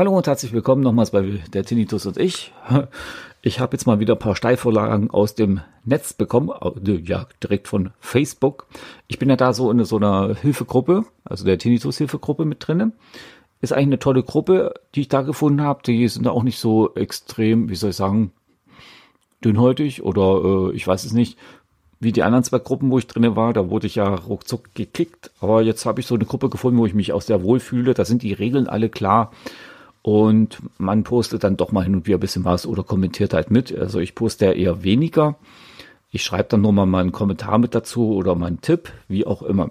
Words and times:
Hallo 0.00 0.16
und 0.16 0.26
herzlich 0.26 0.54
willkommen 0.54 0.82
nochmals 0.82 1.10
bei 1.10 1.20
der 1.52 1.64
Tinnitus 1.64 2.06
und 2.06 2.16
ich. 2.16 2.52
Ich 3.42 3.58
habe 3.58 3.74
jetzt 3.74 3.86
mal 3.86 4.00
wieder 4.00 4.16
ein 4.16 4.18
paar 4.18 4.36
Steilvorlagen 4.36 5.10
aus 5.10 5.34
dem 5.34 5.60
Netz 5.84 6.12
bekommen, 6.12 6.50
ja, 7.04 7.26
direkt 7.42 7.68
von 7.68 7.90
Facebook. 7.98 8.66
Ich 9.08 9.18
bin 9.18 9.30
ja 9.30 9.36
da 9.36 9.54
so 9.54 9.70
in 9.70 9.82
so 9.84 9.96
einer 9.96 10.34
Hilfegruppe, 10.34 11.04
also 11.24 11.46
der 11.46 11.58
Tinnitus-Hilfegruppe 11.58 12.44
mit 12.44 12.66
drinnen. 12.66 12.92
Ist 13.62 13.72
eigentlich 13.72 13.86
eine 13.86 13.98
tolle 13.98 14.22
Gruppe, 14.22 14.74
die 14.94 15.02
ich 15.02 15.08
da 15.08 15.22
gefunden 15.22 15.62
habe. 15.62 15.82
Die 15.84 16.06
sind 16.08 16.28
auch 16.28 16.42
nicht 16.42 16.58
so 16.58 16.94
extrem, 16.94 17.70
wie 17.70 17.76
soll 17.76 17.90
ich 17.90 17.96
sagen, 17.96 18.32
dünnhäutig 19.44 20.02
oder 20.02 20.70
äh, 20.70 20.76
ich 20.76 20.86
weiß 20.86 21.04
es 21.04 21.12
nicht, 21.12 21.38
wie 22.00 22.12
die 22.12 22.22
anderen 22.22 22.44
zwei 22.44 22.58
Gruppen, 22.58 22.90
wo 22.90 22.98
ich 22.98 23.06
drinne 23.06 23.36
war. 23.36 23.52
Da 23.52 23.68
wurde 23.68 23.86
ich 23.86 23.96
ja 23.96 24.14
ruckzuck 24.14 24.74
gekickt. 24.74 25.30
Aber 25.40 25.62
jetzt 25.62 25.84
habe 25.84 26.00
ich 26.00 26.06
so 26.06 26.14
eine 26.14 26.24
Gruppe 26.24 26.48
gefunden, 26.48 26.78
wo 26.78 26.86
ich 26.86 26.94
mich 26.94 27.12
auch 27.12 27.22
sehr 27.22 27.42
wohl 27.42 27.60
fühle. 27.60 27.92
Da 27.92 28.06
sind 28.06 28.22
die 28.22 28.32
Regeln 28.32 28.66
alle 28.66 28.88
klar. 28.88 29.32
Und 30.02 30.58
man 30.78 31.04
postet 31.04 31.44
dann 31.44 31.58
doch 31.58 31.72
mal 31.72 31.84
hin 31.84 31.94
und 31.94 32.06
wieder 32.06 32.16
ein 32.16 32.20
bisschen 32.20 32.46
was 32.46 32.66
oder 32.66 32.82
kommentiert 32.82 33.34
halt 33.34 33.50
mit. 33.50 33.76
Also 33.76 34.00
ich 34.00 34.14
poste 34.14 34.46
ja 34.46 34.52
eher 34.52 34.82
weniger. 34.82 35.36
Ich 36.10 36.22
schreibe 36.22 36.48
dann 36.48 36.62
nur 36.62 36.72
mal 36.72 36.86
meinen 36.86 37.12
Kommentar 37.12 37.58
mit 37.58 37.74
dazu 37.74 38.14
oder 38.14 38.34
meinen 38.34 38.62
Tipp, 38.62 38.90
wie 39.08 39.26
auch 39.26 39.42
immer. 39.42 39.70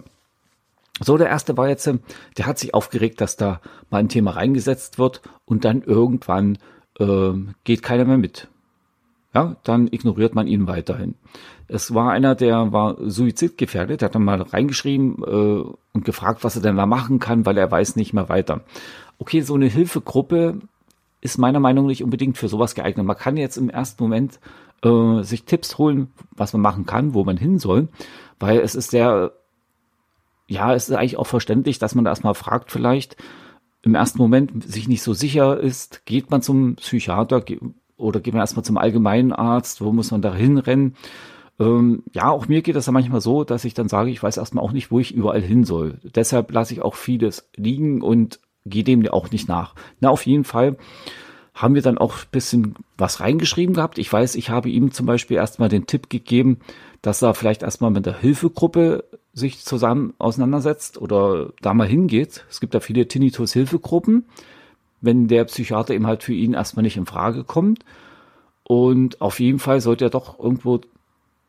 So, 1.02 1.17
der 1.17 1.28
erste 1.28 1.58
war 1.58 1.67
jetzt, 1.67 1.90
der 2.38 2.45
hat 2.45 2.59
sich 2.59 2.73
aufgeregt, 2.73 3.22
dass 3.22 3.38
da 3.38 3.59
mal 3.90 4.00
ein 4.00 4.09
Thema 4.09 4.31
reingesetzt 4.31 5.00
wird 5.00 5.22
und 5.45 5.66
dann 5.66 5.81
irgendwann 5.81 6.58
äh, 7.00 7.31
geht 7.64 7.81
keiner 7.81 8.06
mehr 8.06 8.17
mit. 8.17 8.50
Ja, 9.34 9.58
dann 9.64 9.88
ignoriert 9.92 10.34
man 10.34 10.48
ihn 10.48 10.66
weiterhin. 10.66 11.14
Es 11.68 11.94
war 11.94 12.12
einer, 12.12 12.34
der 12.34 12.72
war 12.72 12.98
suizidgefährdet, 13.00 14.02
der 14.02 14.08
hat 14.08 14.16
dann 14.16 14.23
mal 14.23 14.42
reingeschrieben 14.42 15.17
äh, 15.23 15.64
und 15.94 16.06
gefragt, 16.06 16.44
was 16.44 16.56
er 16.56 16.64
denn 16.64 16.78
da 16.78 16.88
machen 16.88 17.20
kann, 17.20 17.45
weil 17.45 17.58
er 17.58 17.70
weiß 17.70 17.95
nicht 17.95 18.14
mehr 18.14 18.28
weiter 18.28 18.62
okay, 19.20 19.42
so 19.42 19.53
eine 19.53 19.68
Hilfegruppe 19.68 20.59
ist 21.22 21.38
meiner 21.38 21.59
Meinung 21.59 21.86
nach 21.86 21.90
nicht 21.90 22.03
unbedingt 22.03 22.38
für 22.38 22.48
sowas 22.48 22.73
geeignet. 22.73 23.06
Man 23.06 23.18
kann 23.18 23.38
jetzt 23.38 23.58
im 23.58 23.70
ersten 23.70 24.02
Moment 24.02 24.40
äh, 24.84 25.22
sich 25.22 25.44
Tipps 25.44 25.78
holen, 25.78 26.08
was 26.31 26.53
man 26.53 26.62
machen 26.62 26.86
kann, 26.86 27.14
wo 27.14 27.23
man 27.25 27.38
hin 27.38 27.59
soll, 27.59 27.90
weil 28.40 28.59
es 28.59 28.73
ist 28.73 28.92
sehr, 28.92 29.34
ja, 30.48 30.73
es 30.73 30.90
ist 30.90 30.96
eigentlich 30.96 31.18
auch 31.18 31.28
verständlich, 31.28 31.78
dass 31.78 31.94
man 31.94 32.06
da 32.06 32.12
erstmal 32.12 32.34
fragt 32.34 32.72
vielleicht, 32.72 33.18
im 33.81 33.96
ersten 33.96 34.18
Moment 34.18 34.64
sich 34.64 34.88
nicht 34.88 35.03
so 35.03 35.14
sicher 35.14 35.58
ist, 35.59 36.06
geht 36.06 36.31
man 36.31 36.42
zum 36.42 36.75
Psychiater 36.75 37.44
oder 38.00 38.19
geht 38.19 38.33
man 38.33 38.42
erstmal 38.42 38.66
zum 38.66 38.78
allgemeinen 38.78 39.31
Arzt, 39.33 39.81
wo 39.81 39.92
muss 39.92 40.11
man 40.11 40.22
da 40.22 40.33
hinrennen? 40.33 40.95
Ähm, 41.59 42.03
ja, 42.14 42.30
auch 42.30 42.47
mir 42.47 42.61
geht 42.61 42.75
das 42.75 42.86
ja 42.86 42.91
manchmal 42.91 43.22
so, 43.22 43.44
dass 43.44 43.66
ich 43.66 43.73
dann 43.73 43.89
sage, 43.89 44.09
ich 44.09 44.23
weiß 44.23 44.38
erstmal 44.38 44.64
auch 44.64 44.72
nicht, 44.72 44.91
wo 44.91 45.00
ich 45.00 45.14
überall 45.14 45.41
hin 45.41 45.66
soll. 45.66 46.00
Deshalb 46.16 46.52
lasse 46.52 46.73
ich 46.73 46.81
auch 46.81 46.95
vieles 46.95 47.50
liegen 47.56 48.02
und 48.02 48.39
gehe 48.66 48.83
dem 48.83 49.06
auch 49.09 49.31
nicht 49.31 49.47
nach. 49.47 49.75
Na, 50.00 50.09
auf 50.09 50.25
jeden 50.25 50.45
Fall 50.45 50.78
haben 51.53 51.75
wir 51.75 51.81
dann 51.81 51.97
auch 51.97 52.16
ein 52.16 52.31
bisschen 52.31 52.75
was 52.97 53.19
reingeschrieben 53.19 53.75
gehabt. 53.75 53.97
Ich 53.97 54.11
weiß, 54.11 54.36
ich 54.36 54.50
habe 54.50 54.69
ihm 54.69 54.91
zum 54.91 55.06
Beispiel 55.06 55.36
erstmal 55.36 55.67
den 55.67 55.88
Tipp 55.88 56.09
gegeben, 56.09 56.59
dass 57.02 57.22
er 57.22 57.34
vielleicht 57.34 57.63
erstmal 57.63 57.91
mit 57.91 58.06
der 58.06 58.19
Hilfegruppe 58.19 59.03
sich 59.34 59.63
zusammen 59.63 60.13
auseinandersetzt 60.19 61.02
oder 61.02 61.52
da 61.61 61.73
mal 61.73 61.88
hingeht. 61.88 62.45
Es 62.50 62.61
gibt 62.61 62.73
da 62.73 62.80
viele 62.80 63.08
Tinnitus-Hilfegruppen, 63.08 64.25
wenn 65.02 65.28
der 65.28 65.45
Psychiater 65.45 65.94
eben 65.94 66.08
halt 66.08 66.23
für 66.23 66.33
ihn 66.33 66.53
erstmal 66.53 66.83
nicht 66.83 66.97
in 66.97 67.05
Frage 67.05 67.44
kommt. 67.44 67.83
Und 68.64 69.22
auf 69.22 69.39
jeden 69.39 69.59
Fall 69.59 69.81
sollte 69.81 70.06
er 70.06 70.09
doch 70.09 70.39
irgendwo 70.39 70.81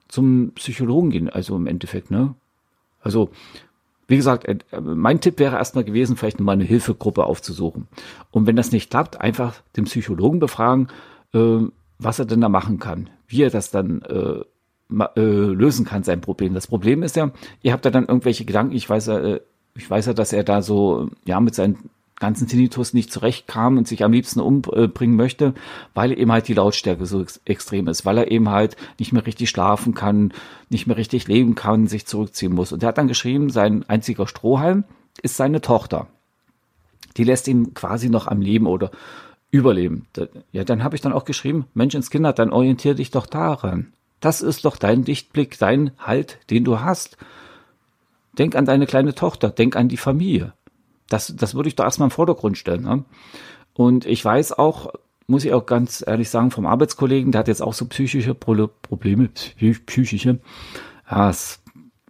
zum 0.08 0.52
Psychologen 0.54 1.10
gehen, 1.10 1.28
also 1.28 1.56
im 1.56 1.66
Endeffekt, 1.66 2.10
ne? 2.10 2.34
Also 3.02 3.30
wie 4.10 4.16
gesagt, 4.16 4.44
äh, 4.46 4.58
mein 4.80 5.20
Tipp 5.20 5.38
wäre 5.38 5.56
erstmal 5.56 5.84
gewesen, 5.84 6.16
vielleicht 6.16 6.41
mal 6.41 6.52
eine 6.52 6.64
Hilfegruppe 6.64 7.25
aufzusuchen. 7.25 7.86
Und 8.32 8.47
wenn 8.47 8.56
das 8.56 8.72
nicht 8.72 8.91
klappt, 8.91 9.20
einfach 9.20 9.62
den 9.76 9.84
Psychologen 9.84 10.41
befragen, 10.41 10.88
äh, 11.32 11.58
was 11.98 12.19
er 12.19 12.25
denn 12.25 12.41
da 12.41 12.48
machen 12.48 12.80
kann, 12.80 13.08
wie 13.28 13.42
er 13.42 13.50
das 13.50 13.70
dann 13.70 14.02
äh, 14.02 14.41
äh, 15.16 15.20
lösen 15.20 15.84
kann, 15.84 16.02
sein 16.02 16.20
Problem. 16.20 16.54
Das 16.54 16.66
Problem 16.66 17.04
ist 17.04 17.14
ja, 17.14 17.30
ihr 17.62 17.72
habt 17.72 17.84
da 17.84 17.91
dann 17.91 18.06
irgendwelche 18.06 18.44
Gedanken, 18.44 18.75
ich 18.75 18.91
weiß 18.91 19.06
ja, 19.06 19.19
äh, 19.20 19.41
ich 19.76 19.88
weiß 19.88 20.06
ja, 20.06 20.12
dass 20.12 20.32
er 20.32 20.42
da 20.42 20.62
so, 20.62 21.10
ja, 21.25 21.38
mit 21.38 21.54
seinen 21.54 21.91
ganzen 22.20 22.47
Tinnitus 22.47 22.94
nicht 22.94 23.10
zurechtkam 23.10 23.78
und 23.78 23.88
sich 23.88 24.04
am 24.04 24.12
liebsten 24.12 24.41
umbringen 24.41 25.16
möchte, 25.16 25.54
weil 25.94 26.16
eben 26.16 26.31
halt 26.31 26.47
die 26.47 26.54
Lautstärke 26.54 27.06
so 27.06 27.25
extrem 27.47 27.88
ist, 27.88 28.04
weil 28.04 28.19
er 28.19 28.31
eben 28.31 28.48
halt 28.50 28.76
nicht 28.98 29.12
mehr 29.12 29.26
richtig 29.26 29.50
schlafen 29.50 29.94
kann, 29.94 30.32
nicht 30.69 30.86
mehr 30.86 30.97
richtig 30.97 31.26
leben 31.26 31.56
kann, 31.56 31.88
sich 31.88 32.06
zurückziehen 32.06 32.54
muss. 32.54 32.72
Und 32.72 32.82
er 32.82 32.91
hat 32.91 32.98
dann 32.98 33.08
geschrieben, 33.08 33.50
sein 33.50 33.84
einziger 33.88 34.28
Strohhalm 34.28 34.84
ist 35.22 35.36
seine 35.36 35.60
Tochter. 35.60 36.06
Die 37.16 37.25
lässt 37.25 37.48
ihn 37.48 37.75
quasi 37.75 38.08
noch 38.08 38.28
am 38.28 38.41
Leben 38.41 38.66
oder 38.66 38.91
überleben. 39.50 40.06
Ja, 40.52 40.62
dann 40.62 40.84
habe 40.84 40.94
ich 40.94 41.02
dann 41.02 41.12
auch 41.12 41.25
geschrieben, 41.25 41.66
Menschenskinder, 41.75 42.32
dann 42.32 42.52
orientier 42.52 42.94
dich 42.94 43.10
doch 43.10 43.26
daran. 43.26 43.92
Das 44.20 44.42
ist 44.42 44.66
doch 44.66 44.76
dein 44.76 45.04
Lichtblick, 45.04 45.58
dein 45.58 45.92
Halt, 45.98 46.38
den 46.50 46.64
du 46.64 46.81
hast. 46.81 47.16
Denk 48.38 48.54
an 48.54 48.66
deine 48.66 48.87
kleine 48.87 49.14
Tochter, 49.14 49.50
denk 49.50 49.75
an 49.75 49.88
die 49.88 49.97
Familie. 49.97 50.52
Das, 51.10 51.34
das 51.37 51.54
würde 51.54 51.69
ich 51.69 51.76
doch 51.76 51.84
erstmal 51.84 52.06
im 52.06 52.12
Vordergrund 52.12 52.56
stellen. 52.56 52.82
Ne? 52.82 53.04
Und 53.75 54.06
ich 54.06 54.25
weiß 54.25 54.53
auch, 54.53 54.94
muss 55.26 55.44
ich 55.44 55.53
auch 55.53 55.66
ganz 55.66 56.03
ehrlich 56.06 56.31
sagen, 56.31 56.50
vom 56.50 56.66
Arbeitskollegen, 56.66 57.32
der 57.32 57.41
hat 57.41 57.48
jetzt 57.48 57.62
auch 57.62 57.75
so 57.75 57.84
psychische 57.87 58.34
Pro 58.34 58.69
Probleme, 58.82 59.28
psychische. 59.28 60.41
Ja, 61.10 61.31
es 61.31 61.62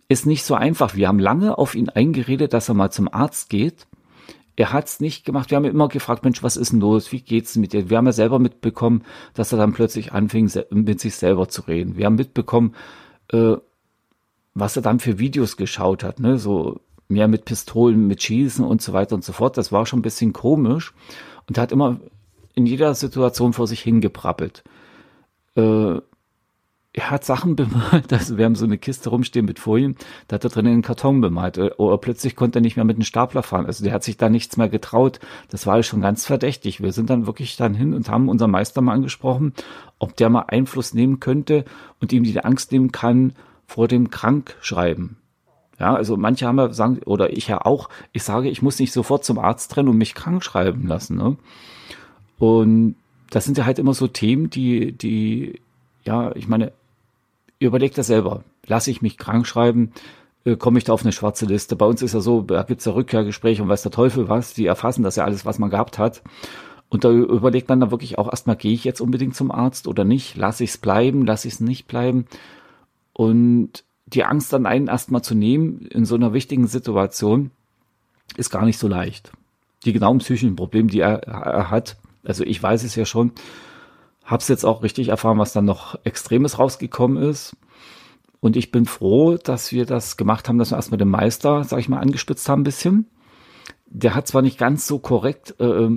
ist 0.09 0.27
nicht 0.27 0.45
so 0.45 0.55
einfach. 0.55 0.95
Wir 0.95 1.09
haben 1.09 1.19
lange 1.19 1.59
auf 1.59 1.75
ihn 1.75 1.89
eingeredet, 1.89 2.53
dass 2.53 2.69
er 2.69 2.75
mal 2.75 2.91
zum 2.91 3.13
Arzt 3.13 3.51
geht. 3.51 3.87
Er 4.57 4.73
hat 4.73 4.87
es 4.87 5.01
nicht 5.01 5.25
gemacht. 5.25 5.51
Wir 5.51 5.57
haben 5.57 5.65
immer 5.65 5.89
gefragt, 5.89 6.25
Mensch, 6.25 6.43
was 6.43 6.57
ist 6.57 6.73
denn 6.73 6.81
los? 6.81 7.13
Wie 7.13 7.21
geht's 7.21 7.57
mit 7.57 7.73
dir? 7.73 7.89
Wir 7.89 7.97
haben 7.97 8.07
ja 8.07 8.13
selber 8.13 8.39
mitbekommen, 8.39 9.05
dass 9.35 9.53
er 9.53 9.59
dann 9.59 9.73
plötzlich 9.73 10.13
anfing, 10.13 10.51
mit 10.71 11.01
sich 11.01 11.15
selber 11.15 11.49
zu 11.49 11.63
reden. 11.63 11.97
Wir 11.97 12.07
haben 12.07 12.17
mitbekommen, 12.17 12.75
äh, 13.33 13.57
was 14.53 14.77
er 14.77 14.83
dann 14.83 14.99
für 15.01 15.19
Videos 15.19 15.57
geschaut 15.57 16.03
hat, 16.03 16.21
ne? 16.21 16.39
So 16.39 16.81
mehr 17.11 17.29
mit 17.29 17.45
Pistolen, 17.45 18.07
mit 18.07 18.23
Schießen 18.23 18.65
und 18.65 18.83
so 18.83 18.93
weiter 18.93 19.15
und 19.15 19.25
so 19.25 19.33
fort. 19.33 19.57
Das 19.57 19.73
war 19.73 19.87
schon 19.87 20.01
ein 20.01 20.03
bisschen 20.03 20.33
komisch. 20.33 20.95
Und 21.49 21.59
hat 21.59 21.73
immer 21.73 22.01
in 22.55 22.67
jeder 22.67 22.95
Situation 22.95 23.53
vor 23.53 23.67
sich 23.67 23.81
hingeprappelt. 23.81 24.63
Äh, 25.57 25.99
er 26.93 27.11
hat 27.11 27.25
Sachen 27.25 27.57
bemalt, 27.57 28.13
also 28.13 28.37
wir 28.37 28.45
haben 28.45 28.57
so 28.57 28.65
eine 28.65 28.79
Kiste 28.79 29.11
rumstehen 29.11 29.47
mit 29.47 29.59
Folien, 29.59 29.97
da 30.29 30.35
hat 30.35 30.45
er 30.45 30.51
drin 30.51 30.67
einen 30.67 30.83
Karton 30.83 31.21
bemalt. 31.21 31.59
Oder 31.59 31.79
oh, 31.79 31.97
plötzlich 31.97 32.37
konnte 32.37 32.59
er 32.59 32.63
nicht 32.63 32.77
mehr 32.77 32.85
mit 32.85 32.97
einem 32.97 33.05
Stapler 33.05 33.43
fahren. 33.43 33.67
Also 33.67 33.85
der 33.85 33.93
hat 33.93 34.05
sich 34.05 34.17
da 34.17 34.29
nichts 34.29 34.57
mehr 34.57 34.69
getraut. 34.69 35.21
Das 35.49 35.67
war 35.67 35.83
schon 35.83 36.01
ganz 36.01 36.27
verdächtig. 36.27 36.83
Wir 36.83 36.93
sind 36.93 37.11
dann 37.11 37.27
wirklich 37.27 37.57
dann 37.57 37.75
hin 37.75 37.95
und 37.95 38.09
haben 38.09 38.29
unseren 38.29 38.51
Meister 38.51 38.81
mal 38.81 38.95
angesprochen, 38.95 39.55
ob 39.99 40.17
der 40.17 40.31
mal 40.31 40.47
Einfluss 40.49 40.95
nehmen 40.95 41.21
könnte 41.21 41.65
und 42.01 42.13
ihm 42.13 42.25
die 42.25 42.45
Angst 42.45 42.73
nehmen 42.73 42.93
kann 42.93 43.35
vor 43.67 43.87
dem 43.87 44.11
Krankschreiben. 44.11 45.17
Ja, 45.81 45.95
also 45.95 46.19
manche 46.19 46.47
haben 46.47 46.59
ja 46.59 46.73
sagen, 46.75 47.01
oder 47.07 47.33
ich 47.33 47.49
ja 47.49 47.65
auch, 47.65 47.89
ich 48.13 48.23
sage, 48.23 48.51
ich 48.51 48.61
muss 48.61 48.79
nicht 48.79 48.93
sofort 48.93 49.25
zum 49.25 49.39
Arzt 49.39 49.77
rennen 49.77 49.89
und 49.89 49.97
mich 49.97 50.15
krank 50.15 50.45
schreiben 50.45 50.87
lassen. 50.87 51.17
Ne? 51.17 51.37
Und 52.39 52.97
das 53.31 53.47
sind 53.47 53.57
ja 53.57 53.65
halt 53.65 53.79
immer 53.79 53.95
so 53.95 54.07
Themen, 54.07 54.51
die, 54.51 54.93
die, 54.93 55.59
ja, 56.05 56.37
ich 56.37 56.49
meine, 56.49 56.73
überlegt 57.59 57.97
das 57.97 58.09
selber. 58.09 58.45
Lasse 58.67 58.91
ich 58.91 59.01
mich 59.01 59.17
krank 59.17 59.47
schreiben, 59.47 59.93
äh, 60.45 60.57
komme 60.57 60.77
ich 60.77 60.85
da 60.85 60.93
auf 60.93 61.03
eine 61.03 61.13
schwarze 61.13 61.47
Liste. 61.47 61.77
Bei 61.77 61.87
uns 61.87 62.03
ist 62.03 62.13
ja 62.13 62.21
so, 62.21 62.43
da 62.43 62.63
gibt's 62.63 62.85
ja 62.85 62.93
Rückkehrgespräche 62.93 63.63
und 63.63 63.71
weiß 63.71 63.83
der 63.83 63.93
Teufel 63.93 64.29
was, 64.29 64.53
die 64.53 64.67
erfassen 64.67 65.03
das 65.03 65.17
ja 65.17 65.25
alles, 65.25 65.47
was 65.47 65.59
man 65.59 65.71
gehabt 65.71 65.99
hat. 65.99 66.23
Und 66.91 67.05
da 67.05 67.11
überlegt 67.11 67.71
man 67.71 67.81
dann 67.81 67.91
wirklich 67.91 68.19
auch 68.19 68.29
erstmal, 68.29 68.57
gehe 68.57 68.73
ich 68.75 68.85
jetzt 68.85 69.01
unbedingt 69.01 69.35
zum 69.35 69.51
Arzt 69.51 69.89
oder 69.89 70.05
nicht? 70.05 70.37
Lasse 70.37 70.65
ich 70.65 70.71
es 70.71 70.79
bleiben, 70.79 71.25
lasse 71.25 71.49
ich 71.49 71.55
es 71.55 71.61
nicht 71.61 71.87
bleiben? 71.87 72.27
Und 73.15 73.85
die 74.13 74.25
Angst 74.25 74.53
dann 74.53 74.67
einen 74.67 74.89
erstmal 74.89 75.23
zu 75.23 75.35
nehmen 75.35 75.87
in 75.87 76.05
so 76.05 76.15
einer 76.15 76.33
wichtigen 76.33 76.67
Situation 76.67 77.51
ist 78.37 78.51
gar 78.51 78.65
nicht 78.65 78.79
so 78.79 78.89
leicht. 78.89 79.33
Die 79.85 79.93
genauen 79.93 80.19
psychischen 80.19 80.57
Probleme, 80.57 80.89
die 80.89 81.01
er, 81.01 81.23
er 81.27 81.71
hat, 81.71 81.97
also 82.25 82.45
ich 82.45 82.63
weiß 82.63 82.85
es 82.85 82.95
ja 82.95 83.05
schon, 83.05 83.33
habe 84.25 84.41
es 84.41 84.49
jetzt 84.49 84.65
auch 84.65 84.83
richtig 84.83 85.09
erfahren, 85.09 85.39
was 85.39 85.53
dann 85.53 85.65
noch 85.65 85.99
Extremes 86.05 86.59
rausgekommen 86.59 87.23
ist. 87.23 87.57
Und 88.41 88.57
ich 88.57 88.71
bin 88.71 88.87
froh, 88.87 89.37
dass 89.37 89.73
wir 89.73 89.87
das 89.87 90.17
gemacht 90.17 90.49
haben, 90.49 90.59
dass 90.59 90.71
wir 90.71 90.77
erstmal 90.77 90.99
den 90.99 91.09
Meister, 91.09 91.65
sag 91.65 91.79
ich 91.79 91.89
mal, 91.89 91.99
angespitzt 91.99 92.49
haben 92.49 92.61
ein 92.61 92.65
bisschen. 92.65 93.07
Der 93.87 94.15
hat 94.15 94.29
zwar 94.29 94.43
nicht 94.43 94.59
ganz 94.59 94.87
so 94.87 94.99
korrekt 94.99 95.57
äh, 95.59 95.89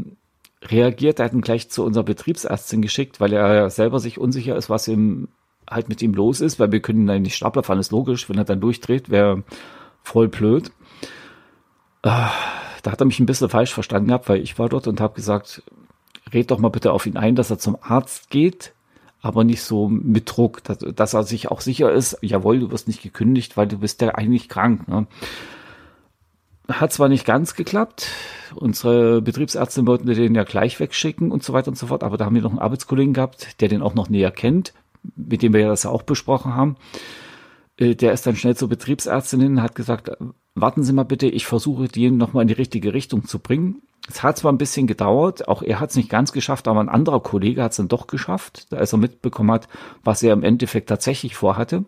reagiert, 0.63 1.19
er 1.19 1.25
hat 1.25 1.33
ihn 1.33 1.41
gleich 1.41 1.69
zu 1.69 1.83
unserer 1.83 2.03
Betriebsärztin 2.03 2.81
geschickt, 2.81 3.19
weil 3.19 3.33
er 3.33 3.69
selber 3.69 3.99
sich 3.99 4.19
unsicher 4.19 4.55
ist, 4.55 4.69
was 4.69 4.87
ihm 4.87 5.27
halt 5.69 5.89
mit 5.89 6.01
ihm 6.01 6.13
los 6.13 6.41
ist, 6.41 6.59
weil 6.59 6.71
wir 6.71 6.81
können 6.81 7.07
dann 7.07 7.21
nicht 7.21 7.35
Stapler 7.35 7.63
fahren, 7.63 7.79
ist 7.79 7.91
logisch, 7.91 8.29
wenn 8.29 8.37
er 8.37 8.45
dann 8.45 8.61
durchdreht, 8.61 9.09
wäre 9.09 9.43
voll 10.03 10.27
blöd. 10.27 10.71
Ah, 12.01 12.31
da 12.83 12.91
hat 12.91 13.01
er 13.01 13.05
mich 13.05 13.19
ein 13.19 13.25
bisschen 13.25 13.49
falsch 13.49 13.73
verstanden 13.73 14.09
gehabt, 14.09 14.29
weil 14.29 14.41
ich 14.41 14.59
war 14.59 14.69
dort 14.69 14.87
und 14.87 14.99
habe 14.99 15.15
gesagt, 15.15 15.63
red 16.33 16.51
doch 16.51 16.59
mal 16.59 16.69
bitte 16.69 16.91
auf 16.91 17.05
ihn 17.05 17.17
ein, 17.17 17.35
dass 17.35 17.49
er 17.49 17.57
zum 17.57 17.77
Arzt 17.81 18.29
geht, 18.29 18.73
aber 19.21 19.45
nicht 19.45 19.63
so 19.63 19.87
mit 19.87 20.35
Druck, 20.35 20.63
dass, 20.65 20.79
dass 20.79 21.13
er 21.13 21.23
sich 21.23 21.49
auch 21.49 21.61
sicher 21.61 21.91
ist, 21.91 22.17
jawohl, 22.21 22.59
du 22.59 22.71
wirst 22.71 22.87
nicht 22.87 23.01
gekündigt, 23.01 23.55
weil 23.55 23.67
du 23.67 23.77
bist 23.77 24.01
ja 24.01 24.09
eigentlich 24.09 24.49
krank. 24.49 24.87
Ne? 24.87 25.07
Hat 26.67 26.91
zwar 26.91 27.07
nicht 27.07 27.25
ganz 27.25 27.55
geklappt, 27.55 28.09
unsere 28.55 29.21
Betriebsärztin 29.21 29.87
wollten 29.87 30.07
den 30.07 30.35
ja 30.35 30.43
gleich 30.43 30.79
wegschicken 30.79 31.31
und 31.31 31.43
so 31.43 31.53
weiter 31.53 31.69
und 31.69 31.77
so 31.77 31.87
fort, 31.87 32.03
aber 32.03 32.17
da 32.17 32.25
haben 32.25 32.35
wir 32.35 32.41
noch 32.41 32.51
einen 32.51 32.59
Arbeitskollegen 32.59 33.13
gehabt, 33.13 33.61
der 33.61 33.69
den 33.69 33.81
auch 33.81 33.95
noch 33.95 34.09
näher 34.09 34.31
kennt, 34.31 34.73
mit 35.15 35.41
dem 35.41 35.53
wir 35.53 35.61
ja 35.61 35.67
das 35.67 35.85
auch 35.85 36.03
besprochen 36.03 36.55
haben. 36.55 36.75
Äh, 37.77 37.95
der 37.95 38.13
ist 38.13 38.25
dann 38.25 38.35
schnell 38.35 38.55
zur 38.55 38.69
Betriebsärztin 38.69 39.41
hin, 39.41 39.61
hat 39.61 39.75
gesagt, 39.75 40.11
warten 40.55 40.83
Sie 40.83 40.93
mal 40.93 41.03
bitte, 41.03 41.27
ich 41.27 41.45
versuche 41.45 41.87
den 41.87 42.17
nochmal 42.17 42.43
in 42.43 42.47
die 42.47 42.53
richtige 42.53 42.93
Richtung 42.93 43.25
zu 43.25 43.39
bringen. 43.39 43.81
Es 44.07 44.21
hat 44.21 44.37
zwar 44.37 44.51
ein 44.51 44.57
bisschen 44.57 44.85
gedauert, 44.85 45.47
auch 45.47 45.61
er 45.61 45.79
hat 45.79 45.91
es 45.91 45.95
nicht 45.95 46.09
ganz 46.09 46.33
geschafft, 46.33 46.67
aber 46.67 46.81
ein 46.81 46.89
anderer 46.89 47.21
Kollege 47.21 47.63
hat 47.63 47.71
es 47.71 47.77
dann 47.77 47.87
doch 47.87 48.07
geschafft, 48.07 48.67
als 48.71 48.91
er 48.91 48.99
mitbekommen 48.99 49.51
hat, 49.51 49.69
was 50.03 50.21
er 50.23 50.33
im 50.33 50.43
Endeffekt 50.43 50.89
tatsächlich 50.89 51.35
vorhatte. 51.35 51.85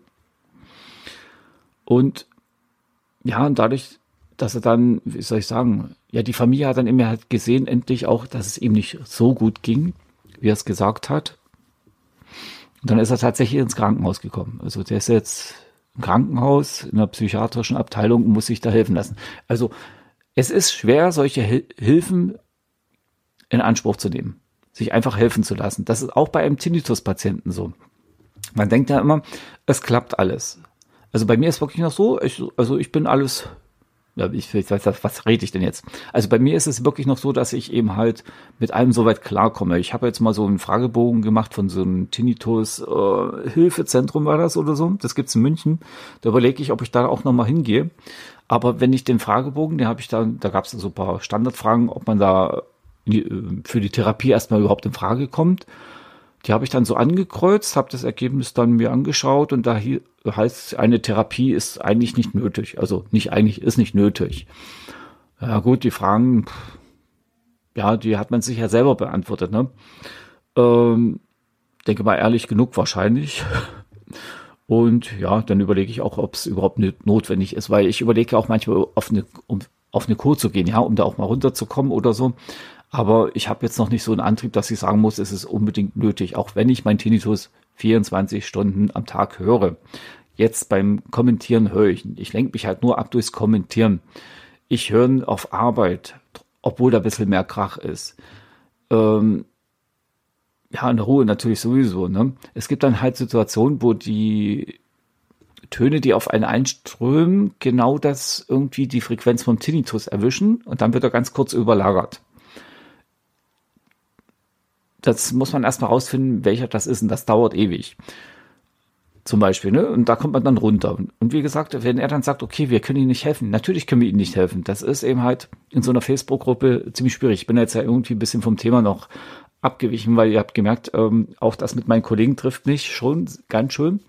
Und 1.84 2.26
ja, 3.22 3.44
und 3.46 3.58
dadurch, 3.58 3.98
dass 4.36 4.54
er 4.54 4.60
dann, 4.60 5.02
wie 5.04 5.22
soll 5.22 5.38
ich 5.38 5.46
sagen, 5.46 5.94
ja, 6.10 6.22
die 6.22 6.32
Familie 6.32 6.68
hat 6.68 6.78
dann 6.78 6.86
immer 6.86 7.06
halt 7.06 7.28
gesehen, 7.28 7.66
endlich 7.66 8.06
auch, 8.06 8.26
dass 8.26 8.46
es 8.46 8.58
ihm 8.58 8.72
nicht 8.72 8.98
so 9.04 9.34
gut 9.34 9.62
ging, 9.62 9.92
wie 10.40 10.48
er 10.48 10.54
es 10.54 10.64
gesagt 10.64 11.10
hat. 11.10 11.36
Und 12.86 12.90
dann 12.90 12.98
ist 13.00 13.10
er 13.10 13.18
tatsächlich 13.18 13.60
ins 13.60 13.74
Krankenhaus 13.74 14.20
gekommen. 14.20 14.60
Also 14.62 14.84
der 14.84 14.98
ist 14.98 15.08
jetzt 15.08 15.56
im 15.96 16.02
Krankenhaus, 16.02 16.84
in 16.84 16.98
der 16.98 17.08
psychiatrischen 17.08 17.76
Abteilung 17.76 18.24
und 18.24 18.30
muss 18.30 18.46
sich 18.46 18.60
da 18.60 18.70
helfen 18.70 18.94
lassen. 18.94 19.16
Also 19.48 19.70
es 20.36 20.52
ist 20.52 20.72
schwer, 20.72 21.10
solche 21.10 21.42
Hilfen 21.42 22.38
in 23.48 23.60
Anspruch 23.60 23.96
zu 23.96 24.08
nehmen, 24.08 24.38
sich 24.70 24.92
einfach 24.92 25.16
helfen 25.16 25.42
zu 25.42 25.56
lassen. 25.56 25.84
Das 25.84 26.00
ist 26.00 26.14
auch 26.14 26.28
bei 26.28 26.44
einem 26.44 26.58
Tinnitus-Patienten 26.58 27.50
so. 27.50 27.72
Man 28.54 28.68
denkt 28.68 28.88
ja 28.88 29.00
immer, 29.00 29.22
es 29.66 29.82
klappt 29.82 30.20
alles. 30.20 30.60
Also 31.10 31.26
bei 31.26 31.36
mir 31.36 31.48
ist 31.48 31.60
wirklich 31.60 31.82
noch 31.82 31.90
so, 31.90 32.22
ich, 32.22 32.40
also 32.56 32.78
ich 32.78 32.92
bin 32.92 33.08
alles 33.08 33.48
ich, 34.32 34.54
ich 34.54 34.70
weiß, 34.70 34.86
was 35.02 35.26
rede 35.26 35.44
ich 35.44 35.50
denn 35.50 35.62
jetzt? 35.62 35.84
Also 36.12 36.28
bei 36.28 36.38
mir 36.38 36.56
ist 36.56 36.66
es 36.66 36.84
wirklich 36.84 37.06
noch 37.06 37.18
so, 37.18 37.32
dass 37.32 37.52
ich 37.52 37.72
eben 37.72 37.96
halt 37.96 38.24
mit 38.58 38.72
allem 38.72 38.92
soweit 38.92 39.22
klarkomme. 39.22 39.78
Ich 39.78 39.92
habe 39.92 40.06
jetzt 40.06 40.20
mal 40.20 40.32
so 40.32 40.46
einen 40.46 40.58
Fragebogen 40.58 41.22
gemacht 41.22 41.52
von 41.52 41.68
so 41.68 41.82
einem 41.82 42.10
Tinnitus 42.10 42.80
äh, 42.80 43.50
Hilfezentrum 43.50 44.24
war 44.24 44.38
das 44.38 44.56
oder 44.56 44.74
so. 44.74 44.90
Das 45.00 45.14
gibt's 45.14 45.34
in 45.34 45.42
München. 45.42 45.80
Da 46.22 46.30
überlege 46.30 46.62
ich, 46.62 46.72
ob 46.72 46.80
ich 46.82 46.90
da 46.90 47.06
auch 47.06 47.24
noch 47.24 47.32
mal 47.32 47.46
hingehe. 47.46 47.90
Aber 48.48 48.80
wenn 48.80 48.92
ich 48.92 49.04
den 49.04 49.18
Fragebogen, 49.18 49.76
den 49.76 49.88
habe 49.88 50.00
ich 50.00 50.08
da, 50.08 50.24
da 50.24 50.48
gab 50.48 50.64
es 50.64 50.70
so 50.70 50.88
ein 50.88 50.94
paar 50.94 51.20
Standardfragen, 51.20 51.90
ob 51.90 52.06
man 52.06 52.18
da 52.18 52.62
äh, 53.06 53.24
für 53.64 53.80
die 53.80 53.90
Therapie 53.90 54.30
erstmal 54.30 54.60
überhaupt 54.60 54.86
in 54.86 54.92
Frage 54.92 55.28
kommt. 55.28 55.66
Die 56.46 56.52
habe 56.52 56.64
ich 56.64 56.70
dann 56.70 56.84
so 56.84 56.94
angekreuzt, 56.94 57.74
habe 57.74 57.90
das 57.90 58.04
Ergebnis 58.04 58.54
dann 58.54 58.72
mir 58.72 58.92
angeschaut 58.92 59.52
und 59.52 59.66
da 59.66 59.80
heißt, 60.28 60.78
eine 60.78 61.02
Therapie 61.02 61.52
ist 61.52 61.78
eigentlich 61.78 62.16
nicht 62.16 62.34
nötig. 62.34 62.78
Also 62.78 63.04
nicht 63.10 63.32
eigentlich, 63.32 63.62
ist 63.62 63.78
nicht 63.78 63.94
nötig. 63.94 64.46
Ja 65.40 65.58
gut, 65.58 65.82
die 65.82 65.90
Fragen, 65.90 66.46
ja, 67.76 67.96
die 67.96 68.16
hat 68.16 68.30
man 68.30 68.42
sich 68.42 68.58
ja 68.58 68.68
selber 68.68 68.94
beantwortet. 68.94 69.50
Ne? 69.50 69.70
Ähm, 70.56 71.20
denke 71.86 72.04
mal 72.04 72.16
ehrlich 72.16 72.46
genug 72.46 72.76
wahrscheinlich. 72.76 73.44
Und 74.68 75.16
ja, 75.18 75.42
dann 75.42 75.60
überlege 75.60 75.90
ich 75.90 76.00
auch, 76.00 76.18
ob 76.18 76.34
es 76.34 76.46
überhaupt 76.46 76.80
notwendig 77.04 77.54
ist, 77.54 77.70
weil 77.70 77.86
ich 77.86 78.00
überlege 78.00 78.36
auch 78.36 78.48
manchmal 78.48 78.84
auf 78.94 79.10
eine, 79.10 79.24
um 79.46 79.60
auf 79.92 80.06
eine 80.06 80.16
Kur 80.16 80.36
zu 80.36 80.50
gehen, 80.50 80.66
ja, 80.66 80.78
um 80.78 80.96
da 80.96 81.04
auch 81.04 81.18
mal 81.18 81.24
runterzukommen 81.24 81.92
oder 81.92 82.12
so. 82.12 82.34
Aber 82.90 83.34
ich 83.34 83.48
habe 83.48 83.66
jetzt 83.66 83.78
noch 83.78 83.90
nicht 83.90 84.02
so 84.02 84.12
einen 84.12 84.20
Antrieb, 84.20 84.52
dass 84.52 84.70
ich 84.70 84.78
sagen 84.78 85.00
muss, 85.00 85.18
es 85.18 85.32
ist 85.32 85.44
unbedingt 85.44 85.96
nötig, 85.96 86.36
auch 86.36 86.54
wenn 86.54 86.68
ich 86.68 86.84
mein 86.84 86.98
Tinnitus 86.98 87.50
24 87.74 88.46
Stunden 88.46 88.90
am 88.94 89.06
Tag 89.06 89.38
höre. 89.38 89.76
Jetzt 90.34 90.68
beim 90.68 91.02
Kommentieren 91.10 91.72
höre 91.72 91.88
ich, 91.88 92.06
ich 92.18 92.32
lenke 92.32 92.52
mich 92.52 92.66
halt 92.66 92.82
nur 92.82 92.98
ab 92.98 93.10
durchs 93.10 93.32
Kommentieren. 93.32 94.00
Ich 94.68 94.90
höre 94.90 95.28
auf 95.28 95.52
Arbeit, 95.52 96.16
obwohl 96.62 96.90
da 96.90 96.98
ein 96.98 97.02
bisschen 97.02 97.28
mehr 97.28 97.44
Krach 97.44 97.78
ist. 97.78 98.16
Ähm, 98.90 99.46
ja, 100.70 100.90
in 100.90 100.98
Ruhe 100.98 101.24
natürlich 101.24 101.60
sowieso. 101.60 102.08
Ne? 102.08 102.32
Es 102.54 102.68
gibt 102.68 102.82
dann 102.82 103.00
halt 103.00 103.16
Situationen, 103.16 103.82
wo 103.82 103.94
die 103.94 104.80
Töne, 105.70 106.00
die 106.00 106.14
auf 106.14 106.30
einen 106.30 106.44
einströmen, 106.44 107.54
genau 107.58 107.98
das 107.98 108.44
irgendwie 108.48 108.86
die 108.86 109.00
Frequenz 109.00 109.42
vom 109.42 109.58
Tinnitus 109.58 110.06
erwischen 110.06 110.62
und 110.64 110.80
dann 110.80 110.94
wird 110.94 111.04
er 111.04 111.10
ganz 111.10 111.32
kurz 111.32 111.52
überlagert 111.52 112.20
das 115.06 115.32
muss 115.32 115.52
man 115.52 115.62
erstmal 115.62 115.90
rausfinden, 115.90 116.44
welcher 116.44 116.66
das 116.66 116.86
ist 116.86 117.02
und 117.02 117.08
das 117.08 117.24
dauert 117.24 117.54
ewig. 117.54 117.96
Zum 119.24 119.40
Beispiel, 119.40 119.72
ne? 119.72 119.88
Und 119.88 120.08
da 120.08 120.16
kommt 120.16 120.34
man 120.34 120.44
dann 120.44 120.56
runter. 120.56 120.98
Und 121.18 121.32
wie 121.32 121.42
gesagt, 121.42 121.82
wenn 121.82 121.98
er 121.98 122.08
dann 122.08 122.22
sagt, 122.22 122.42
okay, 122.42 122.70
wir 122.70 122.80
können 122.80 122.98
Ihnen 122.98 123.08
nicht 123.08 123.24
helfen, 123.24 123.50
natürlich 123.50 123.86
können 123.86 124.00
wir 124.00 124.08
Ihnen 124.08 124.18
nicht 124.18 124.36
helfen. 124.36 124.62
Das 124.64 124.82
ist 124.82 125.02
eben 125.02 125.22
halt 125.22 125.48
in 125.70 125.82
so 125.82 125.90
einer 125.90 126.00
Facebook-Gruppe 126.00 126.92
ziemlich 126.92 127.14
schwierig. 127.14 127.40
Ich 127.40 127.46
bin 127.46 127.56
jetzt 127.56 127.74
ja 127.74 127.82
irgendwie 127.82 128.14
ein 128.14 128.18
bisschen 128.18 128.42
vom 128.42 128.56
Thema 128.56 128.82
noch 128.82 129.08
abgewichen, 129.62 130.16
weil 130.16 130.30
ihr 130.30 130.38
habt 130.38 130.54
gemerkt, 130.54 130.92
ähm, 130.94 131.28
auch 131.40 131.56
das 131.56 131.74
mit 131.74 131.88
meinen 131.88 132.02
Kollegen 132.02 132.36
trifft 132.36 132.66
mich 132.66 132.94
schon 132.94 133.28
ganz 133.48 133.72
schön. 133.72 134.00